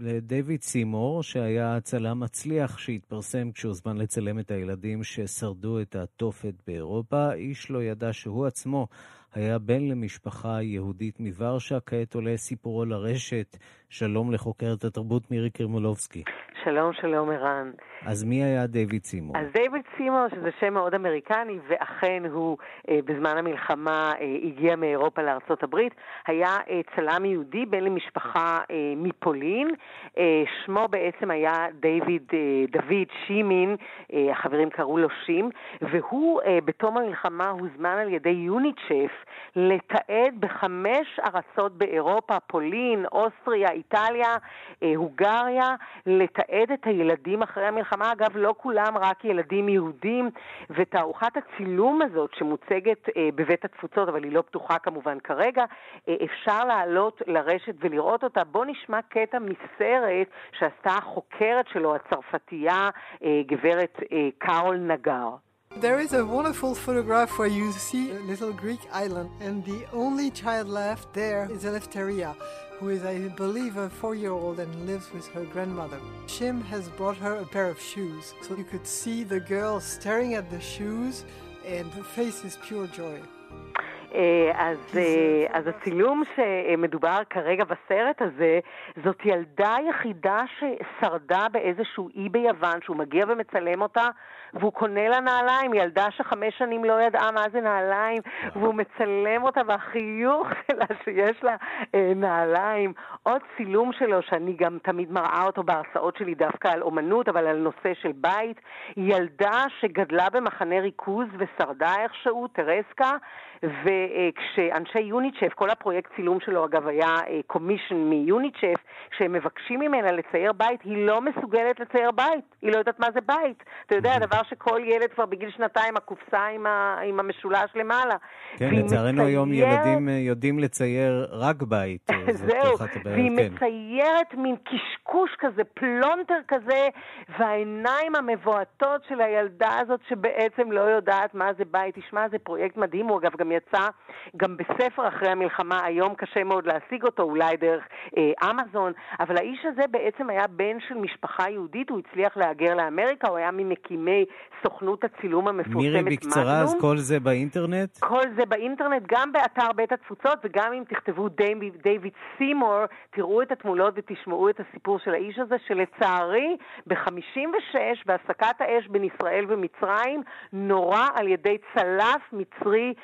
[0.00, 7.32] לדייוויד סימור, שהיה צלם מצליח שהתפרסם כשהוזמן לצלם את הילדים ששרדו את התופת באירופה.
[7.32, 8.86] איש לא ידע שהוא עצמו
[9.32, 11.80] היה בן למשפחה יהודית מוורשה.
[11.80, 13.56] כעת עולה סיפורו לרשת.
[13.88, 16.22] שלום לחוקרת התרבות מירי קרמולובסקי.
[16.64, 17.70] שלום, שלום ערן.
[18.06, 19.36] אז מי היה דיוויד סימור?
[19.36, 22.58] אז דיוויד סימור, שזה שם מאוד אמריקני, ואכן הוא
[22.88, 25.94] אה, בזמן המלחמה אה, הגיע מאירופה לארצות הברית,
[26.26, 29.68] היה אה, צלם יהודי בן למשפחה אה, מפולין.
[30.18, 32.38] אה, שמו בעצם היה דיוויד אה,
[32.70, 33.76] דוד שימין,
[34.12, 35.50] אה, החברים קראו לו שים,
[35.82, 39.12] והוא אה, בתום המלחמה הוזמן על ידי יוניצ'ף
[39.56, 44.36] לתעד בחמש ארצות באירופה, פולין, אוסטריה, איטליה,
[44.82, 45.74] אה, הונגריה,
[46.06, 48.12] לתעד את הילדים אחרי המלחמה.
[48.12, 50.30] אגב, לא כולם רק ילדים יהודים,
[50.70, 55.64] ותערוכת הצילום הזאת שמוצגת אה, בבית התפוצות, אבל היא לא פתוחה כמובן כרגע,
[56.08, 58.44] אה, אפשר לעלות לרשת ולראות אותה.
[58.44, 60.28] בואו נשמע קטע מסרט
[60.58, 62.90] שעשתה החוקרת שלו, הצרפתייה,
[63.46, 64.00] גברת
[64.38, 65.28] קארול נגר.
[65.80, 70.30] There is a wonderful photograph where you see a little Greek island, and the only
[70.30, 72.36] child left there is Eleftheria.
[72.78, 75.98] who is, I believe, a four year old and lives with her grandmother.
[76.26, 80.34] Shim has brought her a pair of shoes, so you could see the girl staring
[80.34, 81.24] at the shoes,
[81.66, 83.20] and her face is pure joy.
[84.54, 84.98] אז,
[85.52, 88.60] אז הצילום שמדובר כרגע בסרט הזה,
[89.04, 94.08] זאת ילדה יחידה ששרדה באיזשהו אי ביוון, שהוא מגיע ומצלם אותה
[94.54, 98.22] והוא קונה לה נעליים, ילדה שחמש שנים לא ידעה מה זה נעליים,
[98.56, 101.56] והוא מצלם אותה, והחיוך שלה שיש לה
[101.94, 102.92] אה, נעליים.
[103.22, 107.56] עוד צילום שלו, שאני גם תמיד מראה אותו בהרצאות שלי דווקא על אומנות, אבל על
[107.56, 108.60] נושא של בית.
[108.96, 113.12] ילדה שגדלה במחנה ריכוז ושרדה איכשהו, טרסקה,
[113.64, 117.14] וכשאנשי יוניסף, כל הפרויקט צילום שלו אגב היה
[117.46, 122.76] commission אה, מיוניסף, כשהם מבקשים ממנה לצייר בית, היא לא מסוגלת לצייר בית, היא לא
[122.76, 123.64] יודעת מה זה בית.
[123.86, 128.14] אתה יודע, הדבר שכל ילד כבר בגיל שנתיים, הקופסה עם, ה, עם המשולש למעלה.
[128.56, 129.28] כן, לצערנו מצייר...
[129.28, 132.10] היום ילדים אה, יודעים לצייר רק בית.
[132.10, 133.54] אה, זהו, והיא כן.
[133.54, 136.88] מציירת מין קשקוש כזה, פלונטר כזה,
[137.38, 141.94] והעיניים המבועטות של הילדה הזאת שבעצם לא יודעת מה זה בית.
[141.98, 143.88] תשמע, זה פרויקט מדהים, הוא אגב גם יצא
[144.36, 147.84] גם בספר אחרי המלחמה, היום קשה מאוד להשיג אותו, אולי דרך
[148.16, 153.28] אה, אמזון, אבל האיש הזה בעצם היה בן של משפחה יהודית, הוא הצליח להגר לאמריקה,
[153.28, 154.24] הוא היה ממקימי
[154.62, 157.98] סוכנות הצילום המפורסמת מירי, בקצרה, אז כל זה באינטרנט?
[157.98, 161.28] כל זה באינטרנט, גם באתר בית התפוצות, וגם אם תכתבו
[161.82, 162.78] דיוויד, סימור,
[163.10, 167.76] תראו את התמונות ותשמעו את הסיפור של האיש הזה, שלצערי, ב-56,
[168.06, 172.94] בהפסקת האש בין ישראל ומצרים, נורה על ידי צלף מצרי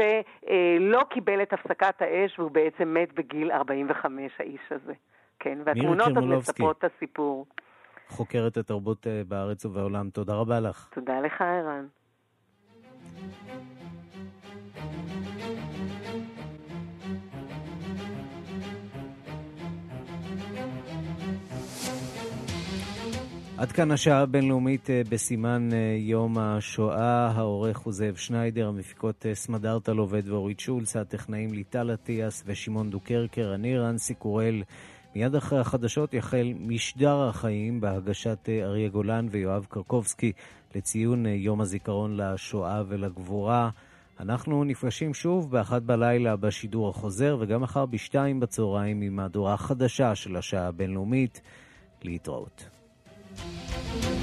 [0.00, 4.92] שלא קיבל את הפסקת האש, והוא בעצם מת בגיל 45, האיש הזה.
[5.38, 7.46] כן, והתמונות עוד מספרות את הסיפור.
[8.08, 10.10] חוקרת התרבות אה, בארץ ובעולם.
[10.10, 10.88] תודה רבה לך.
[10.94, 11.86] תודה לך, ערן.
[23.60, 27.30] עד כאן השעה הבינלאומית אה, בסימן אה, יום השואה.
[27.34, 33.78] העורך הוא זאב שניידר, המפיקות סמדארטה לובד ואורית שולץ, הטכנאים ליטל אטיאס ושמעון דוקרקר, אני
[33.78, 34.62] רנסי קורל.
[35.14, 40.32] מיד אחרי החדשות יחל משדר החיים בהגשת אה, אריה גולן ויואב קרקובסקי
[40.74, 43.70] לציון אה, יום הזיכרון לשואה ולגבורה.
[44.20, 50.36] אנחנו נפגשים שוב באחת בלילה בשידור החוזר וגם מחר בשתיים בצהריים עם מהדורה חדשה של
[50.36, 51.40] השעה הבינלאומית.
[52.02, 52.79] להתראות.
[53.36, 54.19] Música